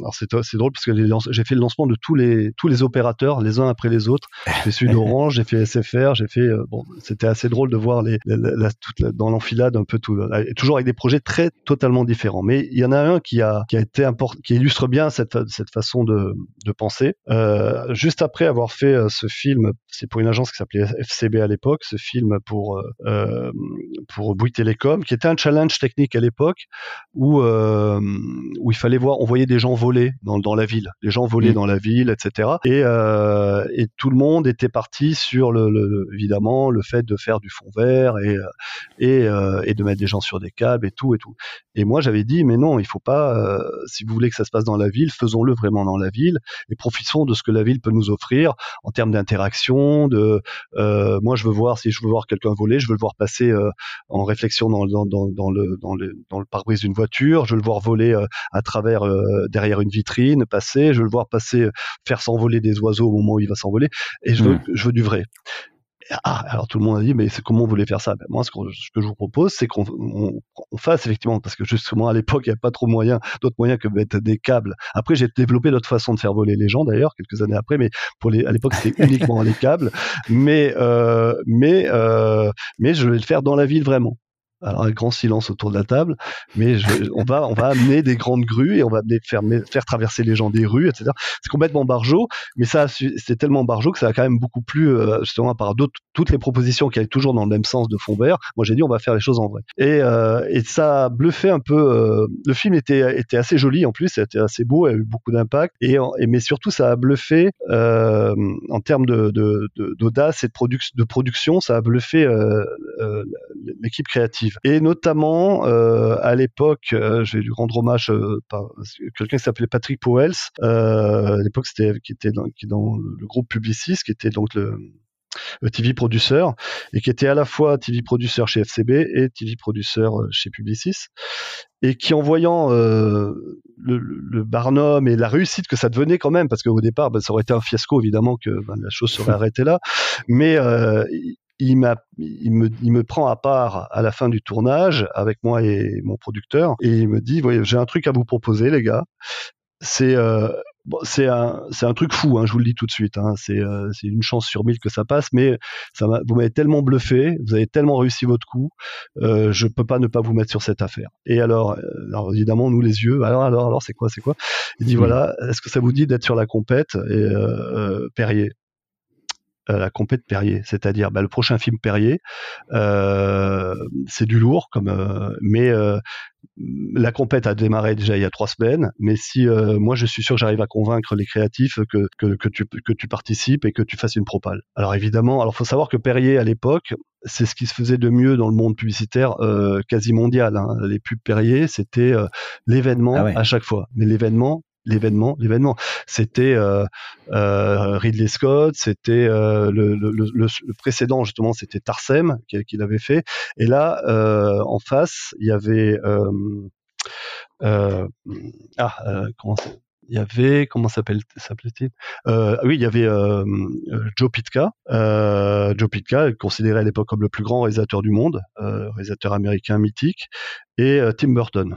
[0.00, 0.92] Alors c'est drôle parce que
[1.30, 4.28] j'ai fait le lancement de tous les tous les opérateurs les uns après les autres.
[4.46, 7.76] J'ai fait celui d'Orange, j'ai fait SFR, j'ai fait euh, bon, c'était assez drôle de
[7.76, 10.18] voir les, la, toute dans l'enfilade d'un peu tout,
[10.56, 12.42] toujours avec des projets très totalement différents.
[12.42, 15.10] Mais il y en a un qui a, qui a été important, qui illustre bien
[15.10, 16.34] cette, cette façon de,
[16.64, 17.14] de penser.
[17.28, 21.36] Euh, juste après avoir fait euh, ce film, c'est pour une agence qui s'appelait FCB
[21.36, 23.50] à l'époque, ce film pour euh,
[24.14, 26.66] pour Bouygues Télécom, qui était un challenge technique à l'époque
[27.14, 28.00] où euh,
[28.60, 31.26] où il fallait voir, on voyait des gens voler dans, dans la ville, les gens
[31.26, 31.54] volaient mmh.
[31.54, 32.50] dans la ville, etc.
[32.64, 37.16] Et euh, et tout le monde était parti sur le, le, évidemment le fait de
[37.16, 38.36] faire du fond vert et
[38.98, 41.34] et euh, et de mettre des gens sur des câbles et tout et tout.
[41.74, 43.36] Et moi j'avais dit mais non, il faut pas.
[43.36, 46.10] Euh, si vous voulez que ça se passe dans la ville, faisons-le vraiment dans la
[46.10, 46.38] ville
[46.68, 50.08] et profitons de ce que la ville peut nous offrir en termes d'interaction.
[50.08, 50.40] De
[50.76, 53.14] euh, moi je veux voir si je veux voir quelqu'un voler, je veux le voir
[53.16, 53.52] passer
[54.08, 57.54] en réflexion dans, dans, dans, dans, le dans le dans le pare-brise d'une voiture, je
[57.54, 58.16] veux le voir voler
[58.52, 59.02] à travers
[59.48, 61.68] derrière une vitrine, passer, je veux le voir passer
[62.06, 63.88] faire s'envoler des oiseaux au moment où il va s'envoler
[64.22, 64.64] et je veux mmh.
[64.74, 65.24] je veux du vrai.
[66.24, 68.14] Ah, alors tout le monde a dit, mais c'est comment vous voulez faire ça?
[68.14, 69.84] Ben, Moi, ce que, je vous propose, c'est qu'on
[70.76, 73.78] fasse effectivement, parce que justement à l'époque, il n'y avait pas trop moyen, d'autres moyens
[73.80, 74.74] que mettre des câbles.
[74.94, 77.90] Après, j'ai développé d'autres façons de faire voler les gens, d'ailleurs, quelques années après, mais
[78.20, 79.90] pour les, à l'époque, c'était uniquement les câbles.
[80.28, 84.16] Mais, euh, mais, euh, mais je vais le faire dans la ville vraiment.
[84.62, 86.16] Alors un grand silence autour de la table,
[86.56, 86.76] mais
[87.14, 90.34] on va on va amener des grandes grues et on va faire faire traverser les
[90.34, 91.10] gens des rues, etc.
[91.42, 94.96] C'est complètement barjot, mais ça c'est tellement barjot que ça a quand même beaucoup plus
[94.96, 97.98] euh, justement par d'autres toutes les propositions qui allaient toujours dans le même sens de
[97.98, 98.38] fond vert.
[98.56, 101.08] Moi j'ai dit on va faire les choses en vrai et euh, et ça a
[101.10, 101.76] bluffé un peu.
[101.76, 105.04] Euh, le film était était assez joli en plus, c'était assez beau, il a eu
[105.04, 109.30] beaucoup d'impact et, et, mais surtout ça a bluffé en termes de
[109.98, 110.52] d'audace et de,
[110.94, 112.26] de production, ça a bluffé
[113.82, 118.64] l'équipe créative et notamment, euh, à l'époque, euh, je vais lui rendre hommage euh, par
[119.16, 120.50] quelqu'un qui s'appelait Patrick Powells.
[120.60, 124.78] à l'époque, c'était qui était dans, qui dans le groupe Publicis, qui était donc le,
[125.70, 126.46] TV producer
[126.94, 131.08] et qui était à la fois TV producer chez FCB et TV producer chez Publicis
[131.82, 136.48] et qui en voyant le, le, Barnum et la réussite que ça devenait quand même
[136.48, 139.32] parce qu'au départ ben, ça aurait été un fiasco évidemment que ben, la chose serait
[139.32, 139.78] arrêtée là
[140.26, 140.56] mais
[141.58, 141.78] il,
[142.18, 146.00] il, me, il me prend à part à la fin du tournage avec moi et
[146.04, 149.04] mon producteur et il me dit voyez j'ai un truc à vous proposer les gars.
[149.82, 150.48] C'est euh,
[150.86, 153.18] bon, c'est un c'est un truc fou hein, je vous le dis tout de suite
[153.18, 155.58] hein, c'est euh, c'est une chance sur mille que ça passe mais
[155.92, 158.70] ça vous m'avez tellement bluffé vous avez tellement réussi votre coup
[159.22, 161.08] euh, je peux pas ne pas vous mettre sur cette affaire.
[161.26, 164.34] Et alors, euh, alors évidemment nous les yeux alors alors alors c'est quoi c'est quoi?
[164.80, 168.50] Il dit voilà est-ce que ça vous dit d'être sur la compète et euh, Perrier?
[169.70, 172.20] Euh, la compète Perrier, c'est-à-dire bah, le prochain film Perrier,
[172.72, 173.74] euh,
[174.06, 175.70] c'est du lourd, comme, euh, mais
[176.94, 180.22] la compète a démarré déjà il y a trois semaines, mais si moi je suis
[180.22, 183.72] sûr que j'arrive à convaincre les créatifs que, que, que, tu, que tu participes et
[183.72, 184.60] que tu fasses une propale.
[184.74, 186.94] Alors évidemment, alors faut savoir que Perrier à l'époque,
[187.24, 189.34] c'est ce qui se faisait de mieux dans le monde publicitaire
[189.88, 190.56] quasi mondial.
[190.56, 190.68] Hein.
[190.88, 192.14] Les pubs Perrier, c'était
[192.66, 193.88] l'événement ah à chaque fois.
[193.94, 195.36] Mais l'événement, l'événement.
[195.38, 195.76] L'événement,
[196.06, 196.86] c'était euh,
[197.32, 200.46] euh, Ridley Scott, c'était euh, le,
[200.78, 203.24] précédent justement, c'était Tarsem qui, l'avait fait.
[203.58, 204.02] Et là,
[204.64, 205.98] en face, il y avait
[207.60, 208.06] ah
[209.38, 209.56] comment
[210.08, 211.90] il y avait comment s'appelle s'appelait-il?
[212.28, 213.08] Euh, Oui, il y avait
[214.16, 214.70] Joe Pitka.
[214.88, 220.28] Joe Pitka, considéré à l'époque comme le plus grand réalisateur du monde, réalisateur américain mythique,
[220.78, 221.76] et Tim Burton.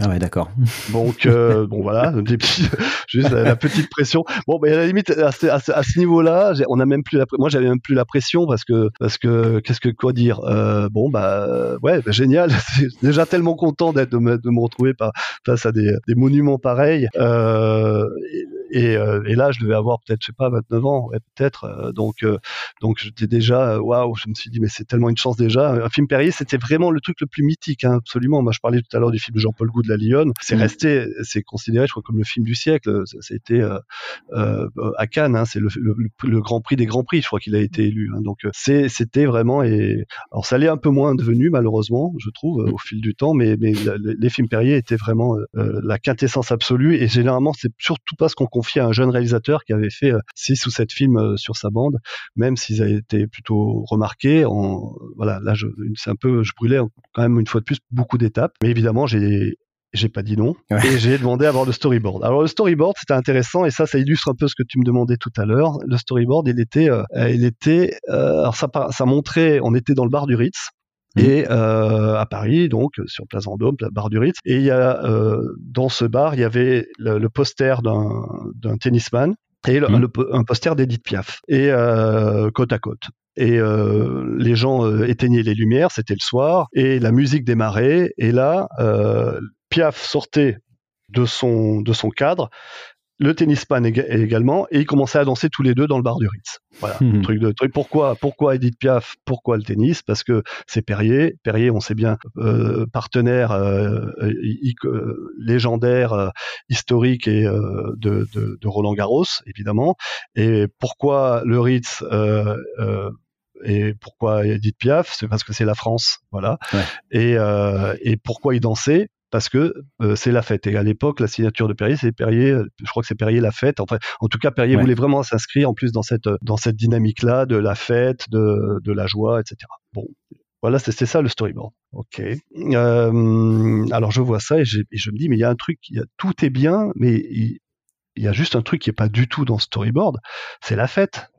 [0.00, 0.50] Ah ouais, d'accord.
[0.92, 2.68] Donc euh, bon voilà, des petits,
[3.08, 4.24] juste la, petite pression.
[4.46, 7.24] Bon, mais à la limite à ce, à ce, niveau-là, on a même plus la,
[7.38, 10.88] moi j'avais même plus la pression parce que parce que qu'est-ce que quoi dire euh,
[10.88, 12.50] Bon bah ouais, bah, génial.
[13.02, 15.10] déjà tellement content d'être de me, de me retrouver pas
[15.44, 17.08] face à des, des monuments pareils.
[17.16, 21.64] Euh, et, euh, et, là, je devais avoir peut-être, je sais pas, 29 ans, peut-être.
[21.64, 22.38] Euh, donc, euh,
[22.80, 25.72] donc j'étais déjà, waouh, je me suis dit, mais c'est tellement une chance déjà.
[25.72, 28.42] Un film Perrier, c'était vraiment le truc le plus mythique, hein, absolument.
[28.42, 30.32] Moi, je parlais tout à l'heure du film de Jean-Paul Gou de La Lyon.
[30.40, 30.60] C'est mmh.
[30.60, 33.02] resté, c'est considéré, je crois, comme le film du siècle.
[33.20, 33.62] C'était
[34.32, 35.68] euh, à Cannes, hein, c'est le,
[36.24, 38.10] le, Grand Prix des Grands Prix, je crois qu'il a été élu.
[38.14, 39.62] Hein, donc, c'était vraiment.
[39.62, 43.34] Et alors, ça l'est un peu moins devenu, malheureusement, je trouve, au fil du temps.
[43.34, 43.72] Mais, mais
[44.04, 46.96] les films Perrier étaient vraiment la quintessence absolue.
[46.96, 50.12] Et généralement, c'est surtout pas ce qu'on confié à un jeune réalisateur qui avait fait
[50.34, 51.98] six ou sept films sur sa bande,
[52.36, 54.44] même s'ils avaient été plutôt remarqués.
[54.44, 55.54] En, voilà, là,
[55.94, 56.80] c'est un peu, je brûlais
[57.14, 58.52] quand même une fois de plus beaucoup d'étapes.
[58.62, 59.54] Mais évidemment, j'ai
[59.94, 60.54] j'ai pas dit non
[60.84, 62.22] et j'ai demandé à avoir le storyboard.
[62.22, 64.84] Alors le storyboard c'était intéressant et ça ça illustre un peu ce que tu me
[64.84, 65.78] demandais tout à l'heure.
[65.86, 70.04] Le storyboard il était euh, il était euh, alors ça ça montrait on était dans
[70.04, 70.68] le bar du Ritz.
[71.18, 74.36] Et euh, à Paris donc sur Place Vendôme, bar du Ritz.
[74.44, 79.34] Et il y a euh, dans ce bar il y avait le, poster d'un tennisman
[79.66, 80.08] et mmh.
[80.32, 81.40] un poster d'Edith Piaf.
[81.48, 83.02] Et euh, côte à côte.
[83.36, 88.12] Et euh, les gens euh, éteignaient les lumières, c'était le soir, et la musique démarrait,
[88.18, 88.68] et là,
[89.68, 90.58] Piaf sortait
[91.10, 92.50] de son, de son cadre,
[93.18, 96.28] le tennisman également, et ils commençaient à danser tous les deux dans le bar du
[96.28, 96.58] Ritz.
[96.80, 97.22] Voilà, mmh.
[97.22, 97.72] truc de truc.
[97.72, 100.02] Pourquoi, pourquoi Edith Piaf Pourquoi le tennis?
[100.02, 101.36] Parce que c'est Perrier.
[101.42, 104.10] Perrier, on sait bien, euh, partenaire euh,
[105.38, 106.32] légendaire,
[106.68, 109.96] historique et de, de, de, Roland Garros, évidemment.
[110.34, 112.02] Et pourquoi le Ritz
[113.64, 115.12] et pourquoi Edith Piaf?
[115.12, 116.58] C'est parce que c'est la France, voilà.
[117.10, 120.66] Et, euh, et pourquoi il dansait parce que euh, c'est la fête.
[120.66, 123.52] Et à l'époque, la signature de Perrier, c'est Perrier, je crois que c'est Perrier la
[123.52, 123.80] fête.
[123.80, 127.46] Enfin, en tout cas, Perrier voulait vraiment s'inscrire en plus dans cette, dans cette dynamique-là
[127.46, 129.56] de la fête, de, de la joie, etc.
[129.92, 130.06] Bon,
[130.62, 131.72] voilà, c'est ça le storyboard.
[131.92, 132.20] Ok.
[132.20, 135.78] Euh, alors je vois ça et, je me dis, mais il y a un truc,
[135.90, 137.58] y a, tout est bien, mais il,
[138.16, 140.18] il y a juste un truc qui est pas du tout dans le storyboard,
[140.60, 141.30] c'est la fête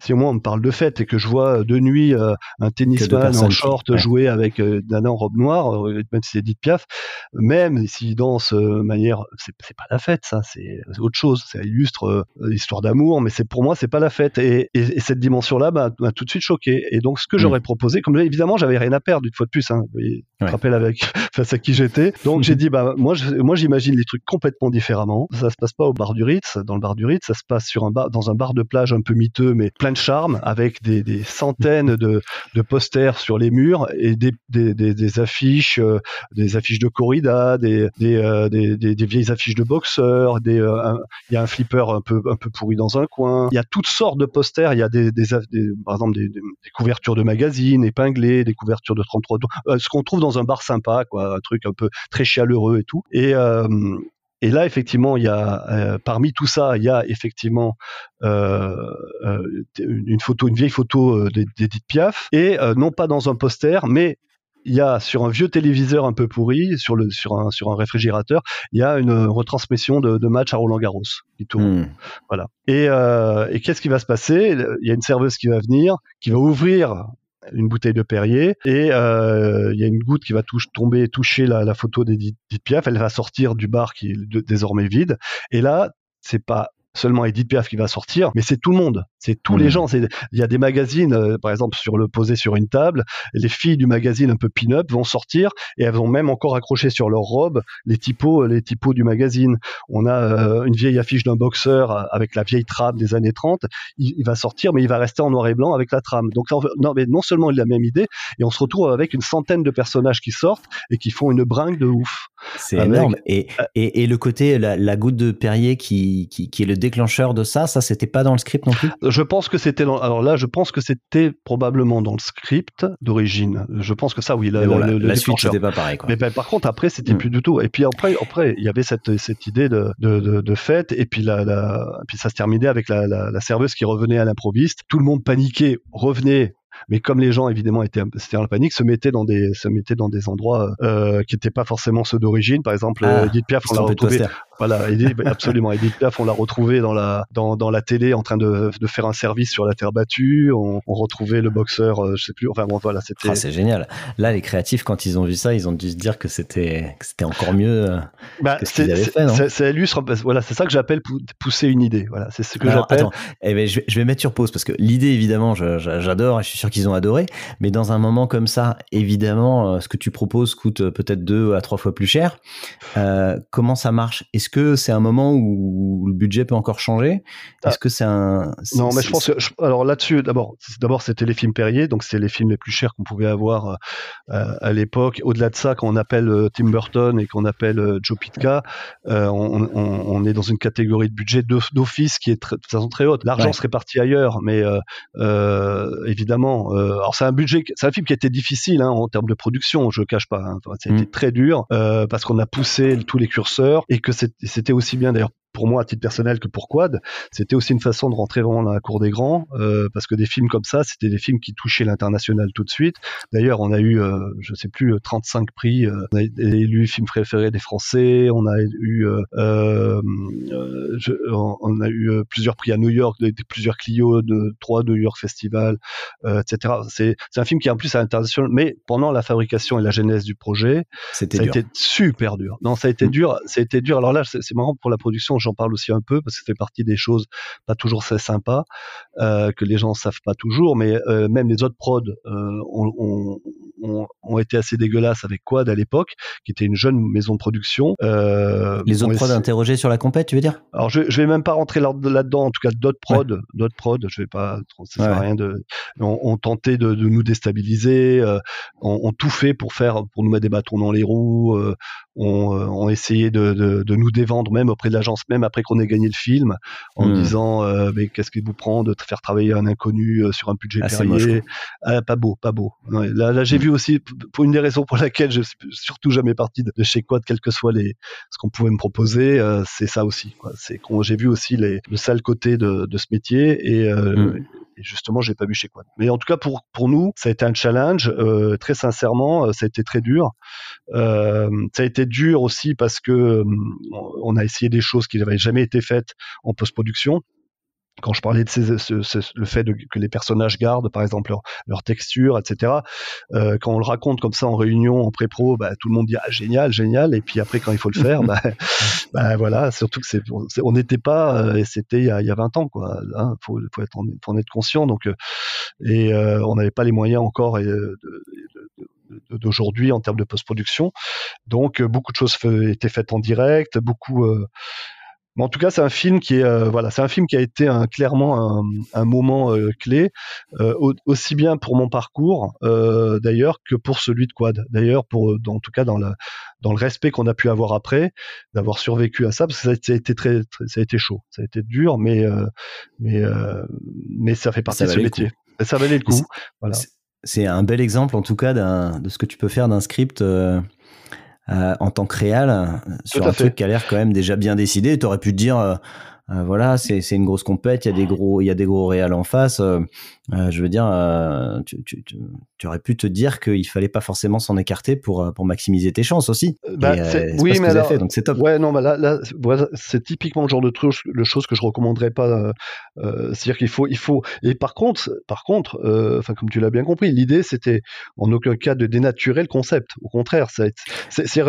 [0.00, 2.14] si au moins on me parle de fête et que je vois euh, de nuit
[2.14, 6.38] euh, un tennisman en short jouer avec euh, Nana en robe noire, même si c'est
[6.38, 6.86] Edith Piaf,
[7.34, 11.44] même s'il danse de manière, c'est, pas la fête, ça, c'est autre chose.
[11.46, 14.38] Ça illustre l'histoire d'amour, mais c'est pour moi c'est pas la fête.
[14.38, 16.84] Et, cette dimension-là m'a, tout de suite choqué.
[16.90, 17.40] Et donc ce que mm.
[17.40, 20.74] j'aurais proposé, comme évidemment j'avais rien à perdre une fois de plus, hein, vous rappelle
[20.74, 21.00] avec
[21.34, 22.12] face à qui j'étais.
[22.24, 25.28] Donc j'ai dit bah moi moi j'imagine les trucs complètement différemment.
[25.32, 27.42] Ça se passe pas au bar du Ritz, dans le bar du Ritz, ça se
[27.46, 29.96] passe sur un bar, dans un bar de plage un peu miteux, mais plein de
[29.96, 32.22] charme, avec des, centaines de,
[32.68, 35.98] posters sur les murs et des, des, affiches, euh,
[36.30, 40.98] des affiches de corrida, des, euh, vieilles affiches de boxeurs, euh,
[41.30, 43.48] il y a un flipper un peu, un peu pourri dans un coin.
[43.50, 44.72] Il y a toutes sortes de posters.
[44.72, 45.10] Il y a des,
[45.84, 46.30] par exemple des,
[46.74, 49.38] couvertures de magazines épinglées, des couvertures de 33
[49.78, 52.84] ce qu'on trouve dans un bar sympa, quoi, un truc un peu très chaleureux et
[52.84, 53.02] tout.
[53.10, 53.34] Et
[54.42, 57.76] et là, effectivement, il y a euh, parmi tout ça, il y a effectivement
[58.22, 58.76] euh,
[59.24, 64.18] euh une photo, une vieille photo d'Edith Piaf, et non pas dans un poster, mais
[64.64, 67.70] il y a sur un vieux téléviseur un peu pourri, sur le sur un sur
[67.70, 71.02] un réfrigérateur, il y a une retransmission de, de match à Roland Garros
[71.36, 71.82] qui tourne.
[71.82, 71.88] Hmm.
[72.28, 72.46] Voilà.
[72.66, 74.56] Et, euh, et qu'est-ce qui va se passer?
[74.82, 77.06] Il y a une serveuse qui va venir, qui va ouvrir
[77.52, 81.08] une bouteille de Perrier et euh, il y a une goutte qui va touche, tomber
[81.08, 82.86] toucher la, la photo d'Edith Piaf.
[82.86, 85.18] Elle va sortir du bar qui est désormais vide.
[85.50, 85.90] Et là
[86.20, 89.56] c'est pas seulement Edith Piaf qui va sortir, mais c'est tout le monde, c'est tous
[89.56, 89.70] les mmh.
[89.70, 89.86] gens.
[89.92, 93.48] Il y a des magazines, euh, par exemple, sur le posé sur une table, les
[93.48, 97.08] filles du magazine un peu pin-up vont sortir et elles vont même encore accrocher sur
[97.10, 99.58] leur robe les typos, les typos du magazine.
[99.88, 103.64] On a euh, une vieille affiche d'un boxeur avec la vieille trame des années 30.
[103.98, 106.30] Il, va sortir, mais il va rester en noir et blanc avec la trame.
[106.34, 106.46] Donc
[106.78, 108.06] non, mais non seulement il a la même idée,
[108.38, 111.44] et on se retrouve avec une centaine de personnages qui sortent et qui font une
[111.44, 112.28] bringue de ouf.
[112.56, 113.16] C'est énorme.
[113.26, 116.76] Et, et, et, le côté, la, la goutte de Perrier qui, qui, qui est le
[116.76, 118.90] déclencheur de ça, ça c'était pas dans le script non plus?
[119.02, 123.66] Je pense que c'était alors là je pense que c'était probablement dans le script d'origine.
[123.78, 126.08] Je pense que ça oui la, la, suite c'était pas pareil quoi.
[126.08, 127.18] Mais ben, par contre après c'était mm.
[127.18, 130.40] plus du tout et puis après après il y avait cette cette idée de de,
[130.40, 133.84] de, fête et puis la, la puis ça se terminait avec la, la, serveuse qui
[133.84, 134.80] revenait à l'improviste.
[134.88, 136.54] Tout le monde paniquait, revenait
[136.88, 139.94] mais comme les gens évidemment étaient c'était en panique, se mettaient dans des se mettaient
[139.94, 142.62] dans des endroits euh, qui n'étaient pas forcément ceux d'origine.
[142.62, 144.20] Par exemple, ah, Edith Piaf, on l'a retrouvé.
[144.58, 145.72] Voilà, Edith, absolument.
[145.72, 148.86] Edith Piaf, on l'a retrouvé dans la dans, dans la télé en train de, de
[148.86, 150.52] faire un service sur la terre battue.
[150.52, 152.48] On, on retrouvait le boxeur, euh, je sais plus.
[152.48, 153.30] Enfin bon, voilà, c'était.
[153.30, 153.88] Ah, c'est génial.
[154.18, 156.96] Là, les créatifs, quand ils ont vu ça, ils ont dû se dire que c'était
[157.22, 157.98] encore mieux euh,
[158.40, 159.24] bah, que ce qu'ils avaient fait.
[159.24, 160.02] Non ça, illustre.
[160.22, 161.00] Voilà, c'est ça que j'appelle
[161.38, 162.06] pousser une idée.
[162.08, 163.00] Voilà, c'est ce que j'appelle.
[163.00, 166.40] Attends, eh ben, je, vais, je vais mettre sur pause parce que l'idée, évidemment, j'adore
[166.40, 167.26] et je suis sûr qu'ils ont adoré.
[167.60, 171.24] Mais dans un moment comme ça, évidemment, euh, ce que tu proposes coûte euh, peut-être
[171.24, 172.38] deux à trois fois plus cher.
[172.96, 174.24] Euh, comment ça marche?
[174.42, 177.22] Est-ce que c'est un moment où le budget peut encore changer?
[177.64, 179.32] Est-ce que c'est un Non, mais je pense que
[179.62, 182.92] alors là-dessus, d'abord, d'abord c'était les films Perrier, donc c'est les films les plus chers
[182.94, 183.78] qu'on pouvait avoir
[184.28, 185.20] à l'époque.
[185.22, 188.64] Au-delà de ça, quand on appelle Tim Burton et qu'on appelle Joe Pitka,
[189.06, 193.22] on, est dans une catégorie de budget d'office qui est de toute façon très haute.
[193.24, 194.62] L'argent serait parti ailleurs, mais
[196.06, 199.28] évidemment, alors c'est un budget, c'est un film qui a été difficile hein, en termes
[199.28, 200.40] de production, je cache pas.
[200.40, 200.58] Hein.
[200.78, 201.10] C'était mm.
[201.10, 205.12] très dur euh, parce qu'on a poussé tous les curseurs et que c'était aussi bien
[205.12, 207.00] d'ailleurs pour moi à titre personnel que pour Quad,
[207.30, 210.14] c'était aussi une façon de rentrer vraiment dans la cour des grands, euh, parce que
[210.14, 212.96] des films comme ça, c'était des films qui touchaient l'international tout de suite.
[213.32, 215.86] D'ailleurs, on a eu, euh, je sais plus, 35 prix.
[215.86, 218.28] Euh, on a élu film préféré des Français.
[218.30, 220.00] On a eu, euh,
[220.98, 225.18] je, on a eu plusieurs prix à New York, plusieurs Clio, de trois New York
[225.18, 225.78] Festival,
[226.24, 226.74] etc.
[226.88, 230.24] C'est un film qui en plus à l'international, mais pendant la fabrication et la genèse
[230.24, 232.58] du projet, ça a été super dur.
[232.62, 233.10] Non, ça a été mm.
[233.10, 233.38] dur.
[233.46, 233.98] Ça a été dur.
[233.98, 236.46] Alors là, c'est marrant pour la production j'en parle aussi un peu parce que ça
[236.46, 237.26] fait partie des choses
[237.66, 238.64] pas toujours très sympas
[239.20, 243.38] euh, que les gens savent pas toujours, mais euh, même les autres prods euh, ont,
[243.82, 246.14] ont, ont, été assez dégueulasses avec Quad à l'époque,
[246.44, 247.94] qui était une jeune maison de production.
[248.00, 250.62] Les autres prods interrogés sur la compète, tu veux dire?
[250.72, 253.98] Alors je, je vais même pas rentrer là-dedans, en tout cas d'autres prods, d'autres prods,
[254.08, 255.62] je vais pas, ça sert à rien de,
[256.00, 258.24] ont, ont tenté de, de, nous déstabiliser,
[258.80, 261.58] ont, ont, tout fait pour faire, pour nous mettre des bâtons dans les roues,
[262.16, 265.86] ont essayé de, de, de, nous dévendre même auprès de l'agence, même après qu'on ait
[265.86, 266.56] gagné le film,
[266.96, 267.14] en hmm.
[267.14, 270.54] disant euh, mais qu'est-ce qui vous prend de faire travailler un inconnu euh, sur un
[270.54, 270.88] budget ah,
[271.82, 272.72] ah, Pas beau, pas beau.
[272.88, 273.62] là, là j'ai hmm.
[273.62, 274.00] vu aussi
[274.32, 277.40] pour une des raisons pour laquelle je suis surtout jamais parti de chez Quad, quel
[277.40, 277.96] que soit les
[278.30, 280.34] ce qu'on pouvait me proposer, euh, c'est ça aussi.
[280.56, 284.16] C'est quand j'ai vu aussi les, le sale côté de, de ce métier et, euh,
[284.16, 284.46] mmh.
[284.78, 285.86] et justement j'ai pas vu chez Quad.
[285.98, 288.08] Mais en tout cas pour pour nous, ça a été un challenge.
[288.08, 290.30] Euh, très sincèrement, ça a été très dur.
[290.94, 293.44] Euh, ça a été dur aussi parce que
[294.22, 296.14] on a essayé des choses qui n'avaient jamais été faites
[296.44, 297.22] en post-production
[298.00, 301.42] quand je parlais de ces, le fait de, que les personnages gardent, par exemple, leur,
[301.66, 302.72] leur texture, etc.
[303.32, 306.06] Euh, quand on le raconte comme ça en réunion, en pré-pro, bah, tout le monde
[306.06, 307.14] dit ah, génial, génial.
[307.14, 308.40] Et puis après, quand il faut le faire, bah,
[309.12, 309.70] bah, voilà.
[309.70, 310.22] Surtout que c'est,
[310.62, 313.00] on n'était pas, euh, et c'était il, il, y a 20 ans, quoi.
[313.14, 314.86] Hein, faut, faut, être, faut en être conscient.
[314.86, 315.14] Donc, euh,
[315.84, 317.58] et on n'avait pas les moyens encore
[319.30, 320.92] d'aujourd'hui en termes de post-production.
[321.46, 324.26] Donc, beaucoup de choses étaient faites en direct, beaucoup
[325.36, 327.36] mais en tout cas, c'est un film qui est euh, voilà, c'est un film qui
[327.36, 328.62] a été un, clairement un,
[328.92, 330.10] un moment euh, clé,
[330.60, 330.74] euh,
[331.06, 334.64] aussi bien pour mon parcours d'ailleurs que pour celui de Quad.
[334.70, 336.14] D'ailleurs, pour en tout cas dans la
[336.60, 338.12] dans le respect qu'on a pu avoir après,
[338.54, 341.42] d'avoir survécu à ça, parce que ça a été très, ça a été chaud, ça
[341.42, 342.24] a été dur, mais
[342.98, 343.22] mais
[344.18, 345.30] mais ça fait partie de ce métier.
[345.60, 346.20] Et ça valait le coup.
[346.60, 346.76] Voilà.
[347.24, 350.22] C'est un bel exemple en tout cas de ce que tu peux faire d'un script
[351.48, 352.66] en tant que réal euh,
[353.04, 354.98] sur un truc qui a l'air quand même déjà bien décidé.
[354.98, 355.78] Tu aurais pu te dire,
[356.32, 358.64] euh, voilà, c'est une grosse compète, il y a des gros, il y a des
[358.64, 359.60] gros réals en face.
[360.32, 362.16] Euh, je veux dire, euh, tu, tu, tu,
[362.56, 365.92] tu, aurais pu te dire qu'il fallait pas forcément s'en écarter pour, euh, pour maximiser
[365.92, 366.58] tes chances aussi.
[366.76, 366.94] Bah,
[367.38, 368.38] oui, mais alors, fait, donc c'est top.
[368.38, 371.56] Ouais, non, bah là, là voilà, c'est typiquement le genre de truc, de choses que
[371.56, 372.52] je recommanderais pas.
[372.96, 374.22] C'est-à-dire qu'il faut, il faut.
[374.44, 375.80] Et par contre, par contre,
[376.18, 377.80] enfin comme tu l'as bien compris, l'idée c'était
[378.16, 379.90] en aucun cas de dénaturer le concept.
[380.02, 380.72] Au contraire, c'est,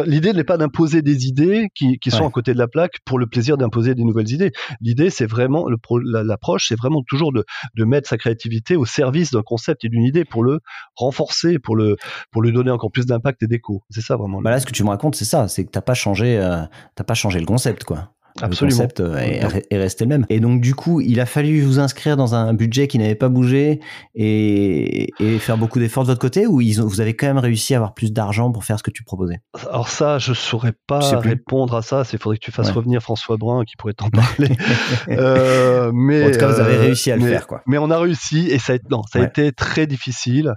[0.06, 3.20] l'idée n'est pas d'imposer des idées qui, qui sont à côté de la plaque pour
[3.20, 4.52] le plaisir d'imposer des nouvelles idées.
[4.82, 5.68] L'idée, c'est vraiment
[6.04, 7.46] l'approche, c'est vraiment toujours de,
[7.76, 10.60] de mettre sa créativité au service d'un concept et d'une idée pour le
[10.96, 11.98] renforcer, pour le
[12.32, 13.84] pour lui donner encore plus d'impact et d'écho.
[13.90, 14.42] C'est ça vraiment.
[14.42, 16.64] Bah là, ce que tu me racontes, c'est ça, c'est que t'as pas changé, euh,
[16.96, 18.13] t'as pas changé le concept, quoi.
[18.42, 18.78] Absolument.
[18.78, 20.26] Le concept euh, est, resté le même.
[20.30, 23.30] Et donc du coup, il a fallu vous inscrire dans un budget qui n'avait pas
[23.30, 23.80] bougé
[24.16, 27.38] et, et faire beaucoup d'efforts de votre côté, ou ils ont, vous avez quand même
[27.38, 29.40] réussi à avoir plus d'argent pour faire ce que tu proposais?
[29.70, 32.04] Alors ça, je saurais pas répondre à ça.
[32.12, 34.56] Il faudrait que tu fasses revenir François Brun qui pourrait t'en parler.
[35.10, 37.62] euh, mais en tout cas, vous avez euh, réussi à le faire, quoi.
[37.68, 40.54] Mais on a réussi et ça a, non, ça a été très difficile.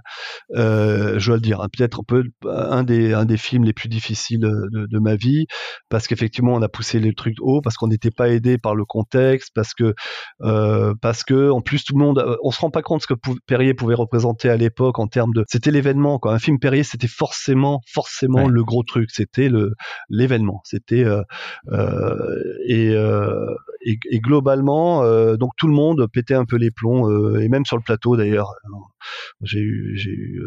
[0.55, 3.73] Euh, je dois le dire, hein, peut-être un peu un des un des films les
[3.73, 5.45] plus difficiles de, de ma vie
[5.89, 8.85] parce qu'effectivement, on a poussé les trucs haut parce qu'on n'était pas aidé par le
[8.85, 9.93] contexte, parce que
[10.39, 13.07] euh, parce que en plus tout le monde, euh, on se rend pas compte ce
[13.07, 13.13] que
[13.45, 16.33] Perrier pouvait représenter à l'époque en termes de, c'était l'événement quoi.
[16.33, 19.73] Un film Perrier, c'était forcément forcément le gros truc, c'était le
[20.09, 21.23] l'événement, c'était euh,
[21.73, 22.93] euh, et,
[23.81, 25.01] et, et, globalement
[25.35, 28.53] donc tout le monde pétait un peu les plombs et même sur le plateau d'ailleurs.
[29.41, 30.41] J'ai eu j'ai eu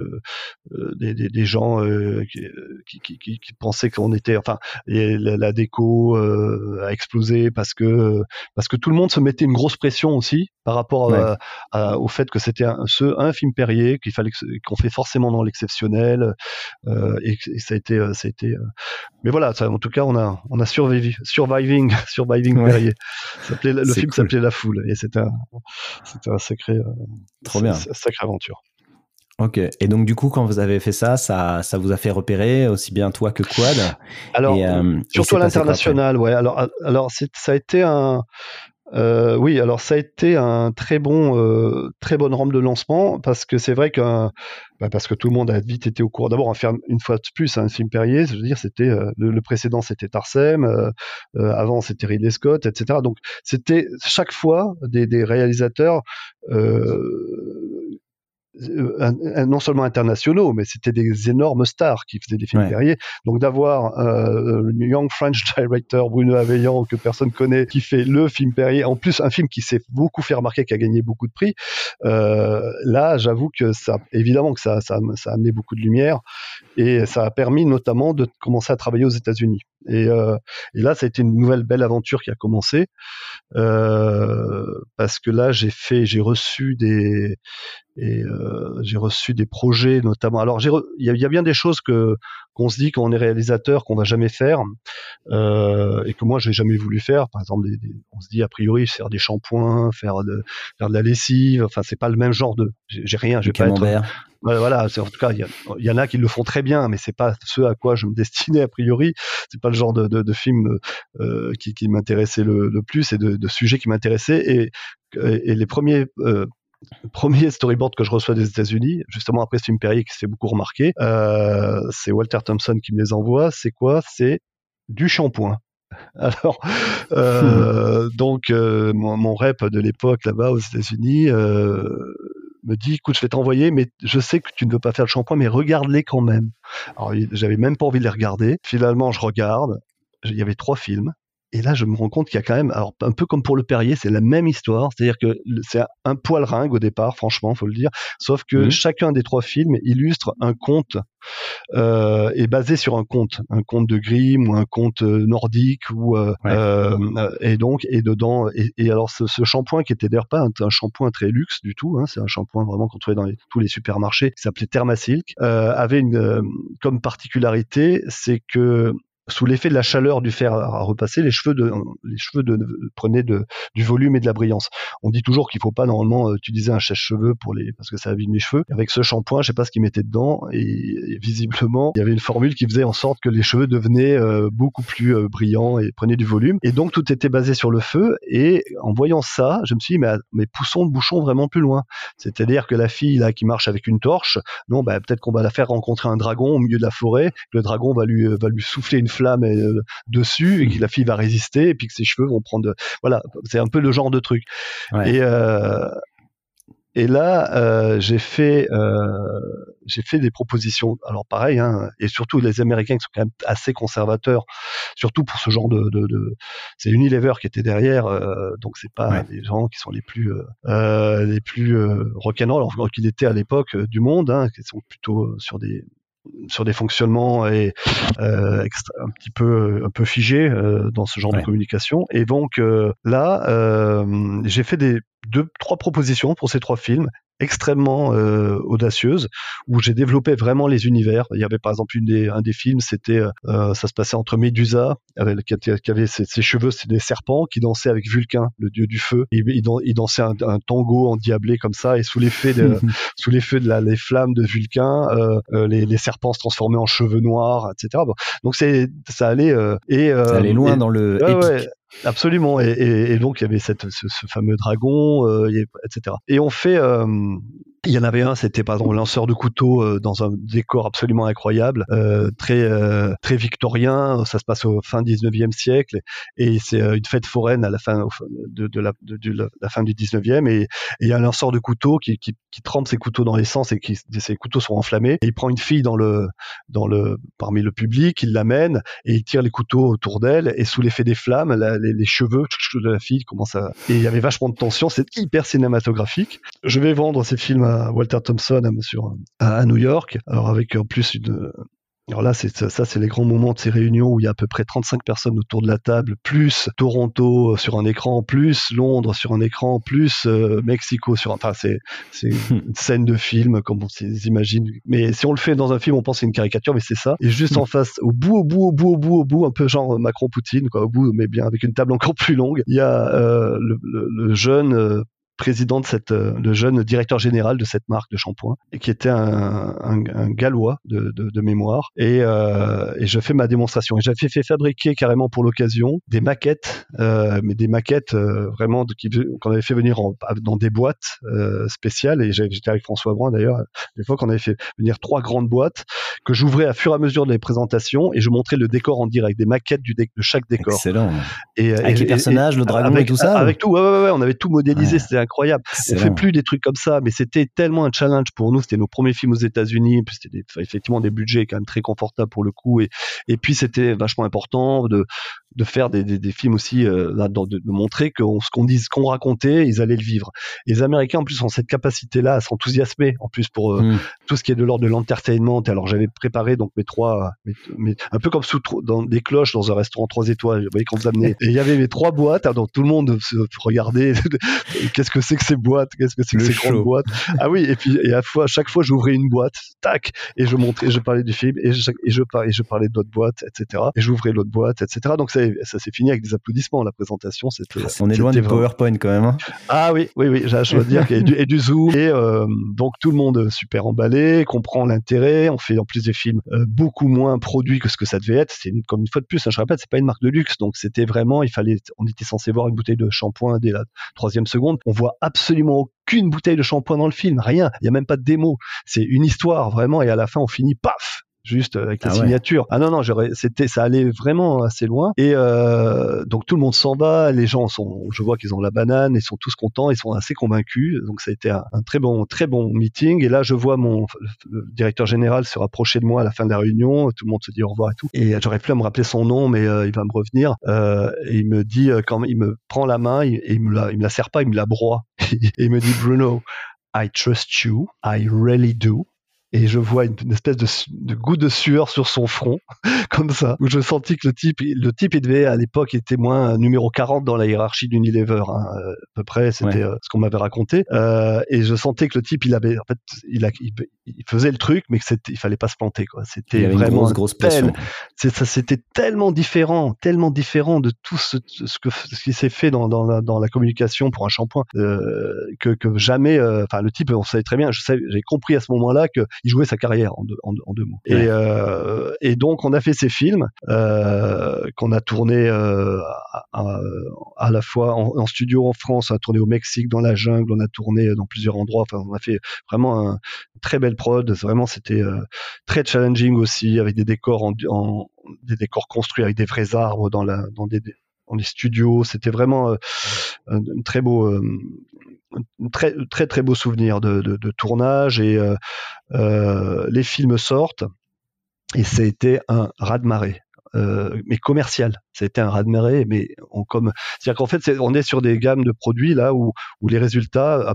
[0.99, 1.83] des, des, des, gens
[2.31, 2.47] qui,
[2.87, 7.10] qui, qui, qui, pensaient qu'on était enfin la, la déco a explosé
[7.55, 8.23] parce que
[8.55, 11.13] parce que tout le monde se mettait une grosse pression aussi par rapport
[11.73, 12.85] au fait que c'était un,
[13.19, 14.31] un film Perrier qu'il fallait
[14.65, 16.35] qu'on fait forcément dans l'exceptionnel
[16.87, 18.65] euh, et, ça a été euh, ça a été euh,
[19.25, 22.95] mais voilà ça, en tout cas on a on a survécu surviving surviving Perrier.
[23.63, 25.31] Le film s'appelait La Foule et c'était un
[26.05, 26.79] c'était un sacré
[27.45, 27.75] trop bien.
[27.75, 28.63] sacrée aventure
[29.41, 29.59] Ok.
[29.59, 32.69] Et donc du coup, quand vous avez fait ça, ça, ça vous a fait repérer
[32.69, 33.97] aussi bien toi que Quad?
[34.35, 36.33] Alors, euh, surtout à l'international, ouais.
[36.33, 38.23] Alors, alors ça a été un,
[38.93, 43.21] euh, oui, alors ça a été un très bon, euh, très bonne rampe de lancement
[43.21, 44.01] parce que c'est vrai que
[44.81, 46.29] bah, parce que tout le monde a vite été au courant.
[46.29, 46.53] D'abord,
[46.89, 50.09] une fois de plus un film Perrier, je veux dire, c'était euh, le, précédent, c'était
[50.09, 50.93] Tarsem,
[51.39, 53.01] avant c'était Ridley Scott, etc.
[53.03, 56.03] Donc c'était chaque fois des, des réalisateurs
[56.51, 57.80] euh,
[58.55, 62.97] non seulement internationaux, mais c'était des énormes stars qui faisaient des films ouais.
[63.25, 68.29] Donc d'avoir euh, le young French director Bruno Aveillant que personne connaît qui fait le
[68.29, 71.27] film Perrier, en plus un film qui s'est beaucoup fait remarquer, qui a gagné beaucoup
[71.27, 71.55] de prix.
[72.05, 76.21] Euh, là, j'avoue que ça, évidemment que ça, ça, ça, a amené beaucoup de lumière
[76.77, 79.61] et ça a permis notamment de commencer à travailler aux États-Unis.
[79.89, 80.37] Et, euh,
[80.75, 82.89] et, là, ça a été une nouvelle belle aventure qui a commencé
[83.57, 84.67] euh,
[84.97, 87.37] parce que là, j'ai fait, j'ai reçu des,
[87.99, 90.41] euh, j'ai reçu des projets notamment.
[90.41, 92.17] Alors, il y, a bien des choses que
[92.55, 94.61] qu'on se dit quand on est réalisateur qu'on va jamais faire
[95.31, 97.29] euh, et que moi j'ai jamais voulu faire.
[97.31, 97.69] Par exemple,
[98.13, 100.43] on se dit a priori faire des shampoings, faire de
[100.79, 101.65] faire de la lessive.
[101.65, 102.73] Enfin, c'est pas le même genre de.
[102.89, 103.41] J'ai rien.
[103.41, 104.03] Je vais pas être.
[104.43, 105.47] Voilà, en tout cas, il
[105.79, 108.07] y, en a qui le font très bien, mais c'est pas ce à quoi je
[108.07, 109.15] me destinais a priori.
[109.51, 110.79] C'est pas le genre de, de, de film
[111.21, 114.43] euh, qui, qui m'intéressait le, le, plus et de, de sujet qui m'intéressait.
[114.47, 114.71] Et,
[115.23, 116.47] et, les premiers euh,
[117.13, 120.49] premier storyboard que je reçois des États-Unis, justement après ce film Perrier qui s'est beaucoup
[120.49, 123.51] remarqué, euh, c'est Walter Thompson qui me les envoie.
[123.51, 124.01] C'est quoi?
[124.07, 124.41] C'est
[124.89, 125.59] du shampoing.
[126.15, 126.61] Alors,
[127.13, 132.15] euh, donc euh, mon, mon, rep de l'époque là-bas aux États-Unis euh,
[132.65, 135.05] me dit, écoute, je vais t'envoyer, mais je sais que tu ne veux pas faire
[135.05, 136.51] le shampoing, mais regarde-les quand même.
[136.97, 138.59] Alors, j'avais même pas envie de les regarder.
[138.63, 139.81] Finalement, je regarde.
[140.25, 141.13] Il y avait trois films.
[141.53, 143.43] Et là, je me rends compte qu'il y a quand même, alors un peu comme
[143.43, 147.17] pour le Perrier, c'est la même histoire, c'est-à-dire que c'est un poil ringue au départ,
[147.17, 148.71] franchement, faut le dire, sauf que mmh.
[148.71, 150.97] chacun des trois films illustre un conte
[151.75, 155.91] euh, est basé sur un conte, un conte de Grimm ou un conte euh, nordique
[155.93, 156.97] ou euh, euh,
[157.41, 160.51] et donc et dedans et, et alors ce, ce, shampoing qui était d'ailleurs pas un,
[160.61, 163.37] un, shampoing très luxe du tout, hein, c'est un shampoing vraiment qu'on trouvait dans les,
[163.51, 166.43] tous les supermarchés, qui s'appelait Thermasilk, euh, avait une
[166.81, 168.93] comme particularité, c'est que
[169.31, 171.73] sous l'effet de la chaleur du fer à repasser, les cheveux de,
[172.95, 174.69] prenaient du volume et de la brillance.
[175.03, 178.11] On dit toujours qu'il faut pas normalement utiliser un sèche-cheveux pour les, parce que ça
[178.11, 178.65] abîme les cheveux.
[178.71, 182.13] Avec ce shampoing, je sais pas ce qu'ils mettaient dedans, et, visiblement, il y avait
[182.13, 185.79] une formule qui faisait en sorte que les cheveux devenaient euh, beaucoup plus euh, brillants
[185.79, 186.59] et prenaient du volume.
[186.63, 188.17] Et donc tout était basé sur le feu.
[188.29, 191.85] Et en voyant ça, je me suis dit, mais, poussons le bouchon vraiment plus loin.
[192.17, 195.43] C'est-à-dire que la fille là qui marche avec une torche, non, bah, peut-être qu'on va
[195.43, 197.33] la faire rencontrer un dragon au milieu de la forêt.
[197.53, 201.69] Le dragon va lui souffler une flamme euh, dessus et que la fille va résister
[201.69, 202.75] et puis que ses cheveux vont prendre.
[203.03, 204.45] Voilà, c'est un peu le genre de truc.
[205.05, 205.89] Et euh,
[206.97, 208.67] et là, euh, j'ai fait,
[209.87, 210.97] j'ai fait des propositions.
[211.07, 214.45] Alors pareil, hein, et surtout les Américains qui sont quand même assez conservateurs,
[214.97, 215.89] surtout pour ce genre de.
[215.93, 216.37] de, de...
[216.79, 218.07] C'est Unilever qui était derrière,
[218.59, 220.33] donc c'est pas les gens qui sont les plus
[220.65, 221.77] les plus
[222.17, 225.85] rock'n'roll, alors qu'il était à l'époque du monde, hein, qui sont plutôt sur des
[226.49, 227.73] sur des fonctionnements et
[228.21, 228.65] euh,
[229.01, 232.07] un petit peu un peu figés euh, dans ce genre de communication.
[232.11, 237.09] Et donc euh, là, euh, j'ai fait des deux trois propositions pour ces trois films
[237.41, 239.29] extrêmement euh, audacieuse
[239.67, 241.27] où j'ai développé vraiment les univers.
[241.35, 244.17] Il y avait par exemple une des, un des films, c'était euh, ça se passait
[244.17, 248.71] entre Médusa avec, qui, avait ses, cheveux, c'est des serpents qui dansaient avec Vulcain, le
[248.71, 249.27] dieu du feu.
[249.33, 252.79] Il, il, dansait un, un, tango endiablé comme ça et sous l'effet de
[253.17, 256.79] sous l'effet de la, les flammes de Vulcain, euh, euh, les, les, serpents se transformaient
[256.79, 258.03] en cheveux noirs, etc.
[258.07, 258.15] Bon.
[258.45, 261.69] Donc c'est ça allait euh, et ça allait loin dans le épique.
[262.05, 262.61] Absolument.
[262.61, 265.49] Et, et, et, donc il y avait cette, ce, ce fameux dragon, euh,
[265.85, 266.17] etc.
[266.29, 267.07] Et on fait, euh,
[267.87, 270.87] il y en avait un, c'était par exemple lanceur de couteau euh, dans un décor
[270.87, 274.23] absolument incroyable, euh, très euh, très victorien.
[274.27, 276.01] Ça se passe au fin 19e siècle
[276.37, 278.07] et c'est une fête foraine à la fin
[278.49, 278.93] de, la,
[279.71, 280.69] fin du 19e et
[281.01, 283.73] il y a un lanceur de couteau qui, qui, qui trempe ses couteaux dans l'essence
[283.73, 285.15] et qui ses couteaux sont enflammés.
[285.23, 286.29] Et il prend une fille dans le
[286.69, 290.67] dans le parmi le public, il l'amène et il tire les couteaux autour d'elle et
[290.67, 294.07] sous l'effet des flammes, les, les, cheveux de la fille commencent à et il y
[294.07, 294.91] avait vachement de tension.
[294.91, 296.41] C'est hyper cinématographique.
[296.63, 298.63] Je vais vendre ces films Walter Thompson
[299.39, 300.19] à, à, New York.
[300.27, 301.51] Alors avec en plus une
[302.11, 304.31] alors là, c'est ça, c'est les grands moments de ces réunions où il y a
[304.31, 308.73] à peu près 35 personnes autour de la table, plus Toronto sur un écran, plus
[308.73, 311.31] Londres sur un écran, plus euh, Mexico sur.
[311.31, 311.79] Enfin, c'est
[312.11, 314.67] c'est une scène de film comme on s'imagine.
[314.87, 316.97] Mais si on le fait dans un film, on pense c'est une caricature, mais c'est
[316.97, 317.15] ça.
[317.21, 319.53] Et juste en face, au bout, au bout, au bout, au bout, au bout, un
[319.53, 322.75] peu genre Macron-Poutine, quoi, au bout, mais bien avec une table encore plus longue, il
[322.75, 325.03] y a euh, le, le, jeune euh,
[325.41, 329.09] président de cette, le jeune directeur général de cette marque de shampoing, et qui était
[329.09, 331.89] un, un, gallois de, de, de, mémoire.
[331.97, 333.97] Et, et je fais ma démonstration.
[333.97, 338.85] Et j'avais fait fabriquer carrément pour l'occasion des maquettes, mais des maquettes vraiment
[339.41, 339.99] qu'on avait fait venir
[340.43, 341.19] dans des boîtes
[341.69, 342.23] spéciales.
[342.23, 343.59] Et j'étais avec François Brun d'ailleurs.
[343.97, 345.85] Des fois qu'on avait fait venir trois grandes boîtes
[346.25, 349.01] que j'ouvrais à fur et à mesure de les présentations et je montrais le décor
[349.01, 350.75] en direct, des maquettes du de chaque décor.
[350.75, 351.11] Excellent.
[351.57, 353.39] Et, avec les personnages, le dragon et tout ça.
[353.39, 355.63] Avec tout, ouais, ouais, ouais, on avait tout modélisé, c'était incroyable.
[355.93, 358.61] On fait plus des trucs comme ça, mais c'était tellement un challenge pour nous.
[358.61, 362.45] C'était nos premiers films aux États-Unis, c'était effectivement des budgets quand même très confortables pour
[362.45, 362.89] le coup, et
[363.29, 365.07] et puis c'était vachement important de
[365.57, 368.85] de faire des, des, des films aussi euh, de, de, montrer que ce qu'on dise,
[368.85, 370.31] ce qu'on racontait, ils allaient le vivre.
[370.67, 373.99] Et les Américains en plus ont cette capacité-là à s'enthousiasmer en plus pour euh, mm.
[374.27, 375.61] tout ce qui est de l'ordre de l'entertainment.
[375.63, 377.33] Alors j'avais préparé donc mes trois,
[377.77, 380.63] mes, un peu comme sous dans des cloches dans un restaurant trois étoiles.
[380.63, 381.31] Vous voyez qu'on vous amenait.
[381.41, 382.47] Et il y avait mes trois boîtes.
[382.47, 384.13] Alors tout le monde se regardait.
[384.95, 385.91] Qu'est-ce que c'est que ces boîtes?
[385.97, 387.07] Qu'est-ce que c'est que ces grandes boîtes?
[387.39, 387.65] Ah oui.
[387.65, 390.91] Et puis et à, fois, à chaque fois j'ouvrais une boîte, tac, et je montrais,
[390.91, 393.83] je parlais du film et je, et je, et je parlais d'autres boîtes, etc.
[393.97, 395.15] Et j'ouvrais l'autre boîte, etc.
[395.19, 396.83] Donc ça, ça s'est fini avec des applaudissements.
[396.83, 397.81] La présentation, c'était.
[397.85, 399.25] Ah, on est loin du PowerPoint quand même.
[399.25, 399.37] Hein.
[399.69, 400.43] ah oui, oui, oui.
[400.47, 403.87] Je dois dire a du, et du zoom et euh, donc tout le monde super
[403.87, 405.49] emballé, comprend l'intérêt.
[405.49, 408.37] On fait en plus des films euh, beaucoup moins produits que ce que ça devait
[408.37, 408.53] être.
[408.57, 410.57] C'est comme une fois de plus, hein, je répète, c'est pas une marque de luxe,
[410.59, 413.85] donc c'était vraiment, il fallait, on était censé voir une bouteille de shampoing dès la
[414.15, 414.79] troisième seconde.
[414.87, 417.71] On voit absolument aucune bouteille de shampoing dans le film, rien.
[417.81, 418.57] Il y a même pas de démo.
[418.87, 422.15] C'est une histoire vraiment, et à la fin on finit paf juste avec la ah
[422.15, 422.67] signature.
[422.71, 425.13] Ah non non, c'était ça allait vraiment assez loin.
[425.17, 428.61] Et euh, donc tout le monde s'en va, les gens sont je vois qu'ils ont
[428.61, 431.01] la banane, ils sont tous contents, ils sont assez convaincus.
[431.07, 433.25] Donc ça a été un, très bon très bon meeting.
[433.25, 434.07] Et là je vois mon
[434.73, 437.43] directeur général se rapprocher de moi à la fin de la réunion, tout le monde
[437.43, 438.09] se dit au revoir et tout.
[438.15, 440.57] Et j'aurais pu me rappeler son nom mais euh, il va me revenir.
[440.67, 443.75] Euh, et il me dit euh, quand il me prend la main et il me
[443.75, 445.03] la il me la serre pas, il me la broie.
[445.59, 446.43] Et il me dit Bruno
[446.95, 449.07] I trust you, I really do
[449.53, 452.59] et je vois une, espèce de, de, goutte de sueur sur son front,
[453.11, 456.17] comme ça, où je sentis que le type, le type, il devait à l'époque était
[456.17, 460.09] moins numéro 40 dans la hiérarchie d'Unilever, hein, euh, à peu près, c'était euh, ce
[460.09, 462.99] qu'on m'avait raconté, euh, et je sentais que le type, il avait, en fait,
[463.29, 466.23] il, a, il, faisait le truc, mais que c'était, il fallait pas se planter, quoi.
[466.25, 467.73] C'était vraiment une grosse, grosse pression.
[468.17, 472.71] ça, c'était tellement différent, tellement différent de tout ce, ce que ce qui s'est fait
[472.71, 476.93] dans, dans, la, dans la communication pour un shampoing, euh, que, que jamais, enfin, le
[476.93, 479.65] type, on savait très bien, je sais, j'ai compris à ce moment-là que il jouait
[479.65, 481.01] sa carrière en deux, en, deux mots.
[481.07, 485.99] Et, euh, et, donc on a fait ces films euh, qu'on a tourné euh,
[486.53, 486.81] à,
[487.37, 490.53] à, la fois en, studio en France, on a tourné au Mexique, dans la jungle,
[490.53, 491.83] on a tourné dans plusieurs endroits.
[491.83, 492.39] Enfin, on a fait
[492.71, 494.31] vraiment un, une très belle prod.
[494.31, 495.21] Vraiment, c'était euh,
[495.67, 497.53] très challenging aussi, avec des décors en,
[498.43, 500.81] des décors construits avec des vrais arbres dans la dans des
[501.29, 502.05] dans les studios.
[502.05, 502.77] C'était vraiment euh,
[503.47, 504.43] un, très beau, euh,
[505.73, 508.57] très très très beau souvenir de, de, de tournage et euh,
[509.13, 510.85] les films sortent
[511.75, 513.41] et ça a été un raz-de-marée.
[513.75, 515.01] Euh, mais commercial.
[515.21, 518.39] C'était un raz de marée, mais on comme, c'est-à-dire qu'en fait, on est sur des
[518.39, 520.75] gammes de produits là où, où les résultats,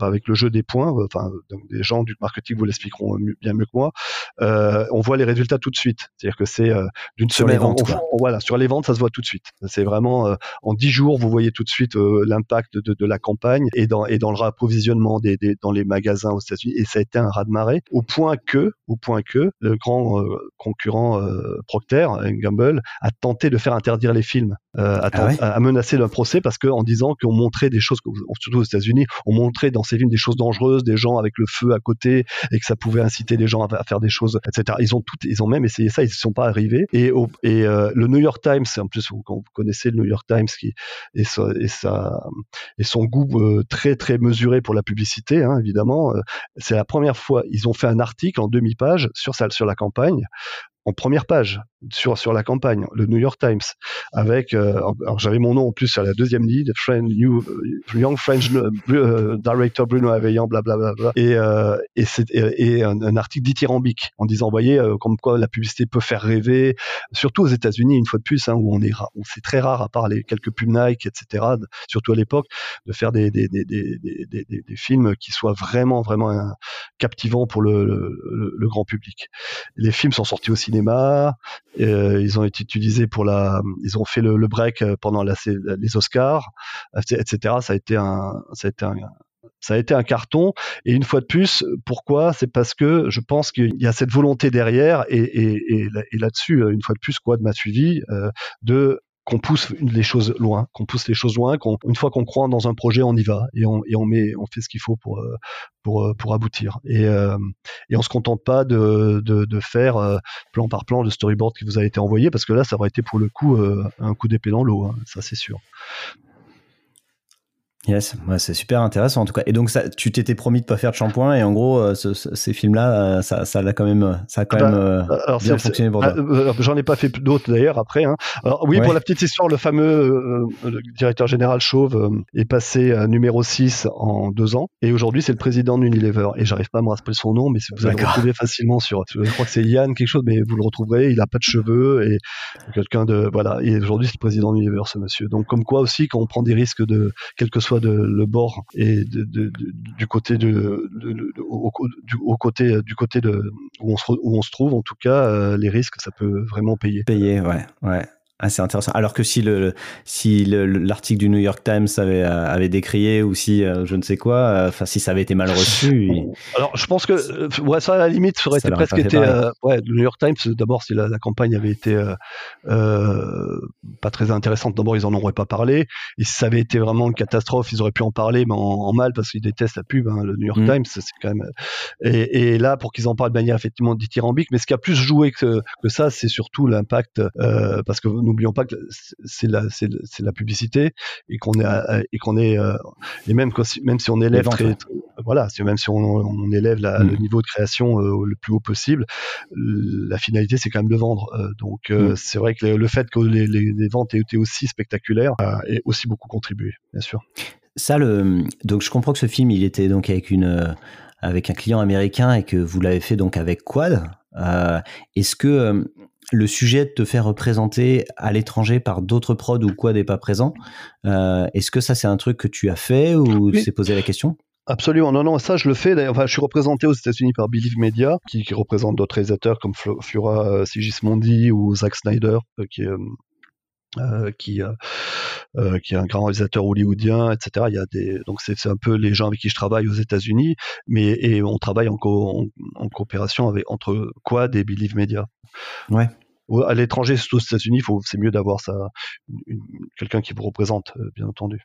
[0.00, 3.64] avec le jeu des points, enfin, donc des gens du marketing vous l'expliqueront bien mieux
[3.64, 3.92] que moi,
[4.40, 6.08] euh, on voit les résultats tout de suite.
[6.16, 7.82] C'est-à-dire que c'est euh, d'une semaine, ventes,
[8.18, 9.46] voilà, sur les ventes, ça se voit tout de suite.
[9.66, 13.06] C'est vraiment euh, en dix jours, vous voyez tout de suite euh, l'impact de, de,
[13.06, 16.74] la campagne et dans et dans le rapprovisionnement des, des dans les magasins aux États-Unis.
[16.76, 19.76] Et ça a été un raz de marée au point que, au point que le
[19.76, 20.24] grand
[20.56, 21.20] concurrent
[21.68, 22.08] Procter
[22.40, 25.10] Gamble a tenté de faire interdire les films, euh, à,
[25.40, 27.98] ah menacer d'un procès parce qu'en disant qu'on montrait des choses,
[28.40, 31.44] surtout aux États-Unis, on montrait dans ces films des choses dangereuses, des gens avec le
[31.48, 34.76] feu à côté et que ça pouvait inciter les gens à, faire des choses, etc.
[34.80, 36.86] Ils ont tout, ils ont même essayé ça, ils ne sont pas arrivés.
[36.92, 37.12] Et,
[37.42, 40.46] et euh, le New York Times, en plus vous, vous connaissez le New York Times
[40.46, 40.72] qui
[41.14, 42.20] et, sa, et, sa,
[42.78, 46.12] et son goût euh, très très mesuré pour la publicité, hein, évidemment.
[46.56, 50.24] c'est la première fois ils ont fait un article en demi-page sur la campagne
[50.86, 51.60] en première page
[51.92, 53.60] sur sur la campagne, le New York Times,
[54.12, 54.80] avec euh,
[55.18, 58.50] j'avais mon nom en plus sur la deuxième ligne, New, euh, Young French
[58.90, 61.36] euh, Director Bruno Aveillant, blablabla, bla, bla, et
[61.96, 66.22] et, et, et un, article dithyrambique en disant, voyez, comme quoi la publicité peut faire
[66.22, 66.76] rêver,
[67.12, 69.82] surtout aux États-Unis une fois de plus, hein, où on est on c'est très rare
[69.82, 71.44] à part les quelques pubs Nike, etc.
[71.88, 72.46] Surtout à l'époque,
[72.86, 73.98] de faire des des, des, des,
[74.30, 76.52] des, films qui soient vraiment vraiment
[76.98, 79.28] captivants pour le, le grand public.
[79.74, 80.75] Les films sont sortis au cinéma.
[80.82, 85.96] Euh, ils ont été utilisés pour la, ils ont fait le, break euh, pendant les
[85.96, 86.50] Oscars,
[86.96, 87.56] etc.
[87.60, 88.94] Ça a été un, ça a été un,
[89.60, 90.52] ça a été un carton.
[90.84, 92.32] Et une fois de plus, pourquoi?
[92.32, 96.94] C'est parce que je pense qu'il y a cette volonté derrière, et, là-dessus, une fois
[96.94, 98.30] de plus, quoi de m'a suivi, euh,
[98.62, 102.24] de qu'on pousse les choses loin, qu'on pousse les choses loin, qu'on une fois qu'on
[102.24, 104.68] croit dans un projet, on y va et on, et on met, on fait ce
[104.68, 105.22] qu'il faut pour
[105.82, 106.78] pour pour aboutir.
[106.84, 110.20] Et et on se contente pas de de, faire
[110.52, 112.88] plan par plan le storyboard qui vous a été envoyé parce que là, ça aurait
[112.88, 113.58] été pour le coup
[113.98, 115.58] un coup d'épée dans l'eau, hein, ça c'est sûr.
[117.86, 119.42] Yes, c'est super intéressant en tout cas.
[119.46, 121.94] Et donc ça, tu t'étais promis de pas faire de shampoing et en gros, euh,
[121.94, 125.38] ces films-là, euh, ça, ça l'a quand même, ça a quand ah même bah, euh,
[125.38, 126.14] bien fonctionné pour toi.
[126.16, 128.04] Ah, j'en ai pas fait d'autres d'ailleurs après.
[128.04, 128.16] Hein.
[128.42, 130.46] Alors oui, pour la petite histoire, le fameux
[130.98, 135.38] directeur général Chauve est passé à numéro 6 en deux ans et aujourd'hui c'est le
[135.38, 136.30] président d'Unilever.
[136.36, 139.04] Et j'arrive pas à me rappeler son nom, mais vous allez le retrouver facilement sur.
[139.08, 141.10] Je crois que c'est Yann quelque chose, mais vous le retrouverez.
[141.10, 142.18] Il a pas de cheveux et
[142.74, 143.58] quelqu'un de voilà.
[143.62, 145.28] Et aujourd'hui c'est le président d'Unilever ce monsieur.
[145.28, 148.26] Donc comme quoi aussi quand on prend des risques de quel que soit de le
[148.26, 150.88] bord et du côté de,
[151.40, 155.26] au, côté du côté de où on se où on se trouve en tout cas
[155.28, 157.04] euh, les risques ça peut vraiment payer.
[157.04, 158.06] Payer ouais ouais.
[158.38, 158.92] Ah, c'est intéressant.
[158.92, 159.72] Alors que si le
[160.04, 164.18] si l'article du New York Times avait avait décrié ou si euh, je ne sais
[164.18, 166.12] quoi, euh, enfin si ça avait été mal reçu.
[166.56, 169.16] Alors je pense que euh, ouais, ça à la limite ça aurait été presque été
[169.62, 171.98] ouais le New York Times d'abord si la, campagne avait été
[172.66, 175.86] pas très intéressante d'abord ils en auraient pas parlé
[176.18, 178.92] et si ça avait été vraiment une catastrophe ils auraient pu en parler mais en,
[178.92, 180.66] mal parce qu'ils détestent la pub hein, le New York mm.
[180.66, 181.50] Times c'est quand même
[182.04, 184.78] et, et là pour qu'ils en parlent de manière effectivement dithyrambique mais ce qui a
[184.78, 187.22] plus joué que que ça c'est surtout l'impact
[187.86, 188.76] parce que n'oublions pas que
[189.24, 189.88] c'est la, c'est,
[190.20, 190.92] la publicité
[191.28, 192.76] et qu'on est, et qu'on est, euh,
[193.26, 193.50] et même,
[193.82, 194.76] même si on élève très,
[195.24, 197.20] voilà, même si on, élève le mm.
[197.20, 199.06] niveau de création euh, le plus haut possible,
[199.54, 201.30] la finalité c'est quand même de vendre.
[201.38, 202.16] Euh, donc mm.
[202.16, 206.08] c'est vrai que le, fait que les, les, ventes aient été aussi spectaculaires a aussi
[206.08, 207.20] beaucoup contribué, bien sûr.
[207.76, 210.74] Ça, le, donc je comprends que ce film, il était donc avec une,
[211.20, 214.10] avec un client américain et que vous l'avez fait donc avec Quad.
[215.14, 215.84] est-ce que
[216.32, 220.18] le sujet de te faire représenter à l'étranger par d'autres prods ou quoi n'est pas
[220.18, 220.54] présent,
[221.04, 223.94] euh, est-ce que ça c'est un truc que tu as fait ou tu t'es posé
[223.94, 224.36] la question?
[224.68, 226.08] Absolument, non, non, ça je le fais.
[226.08, 229.74] Enfin, je suis représenté aux États-Unis par Believe Media, qui, qui représente d'autres réalisateurs comme
[229.74, 232.88] Flora euh, Sigismondi ou Zack Snyder, euh, qui est
[233.98, 237.66] euh, qui euh, qui est un grand réalisateur hollywoodien, etc.
[237.68, 239.94] Il y a des donc c'est un peu les gens avec qui je travaille aux
[239.94, 240.56] États-Unis,
[240.86, 245.26] mais et on travaille en, en, coopération avec entre Quad et Believe Media.
[245.90, 246.08] Ouais.
[246.66, 248.72] À l'étranger, surtout aux États-Unis, c'est mieux d'avoir ça,
[249.96, 251.60] quelqu'un qui vous représente, euh, bien entendu.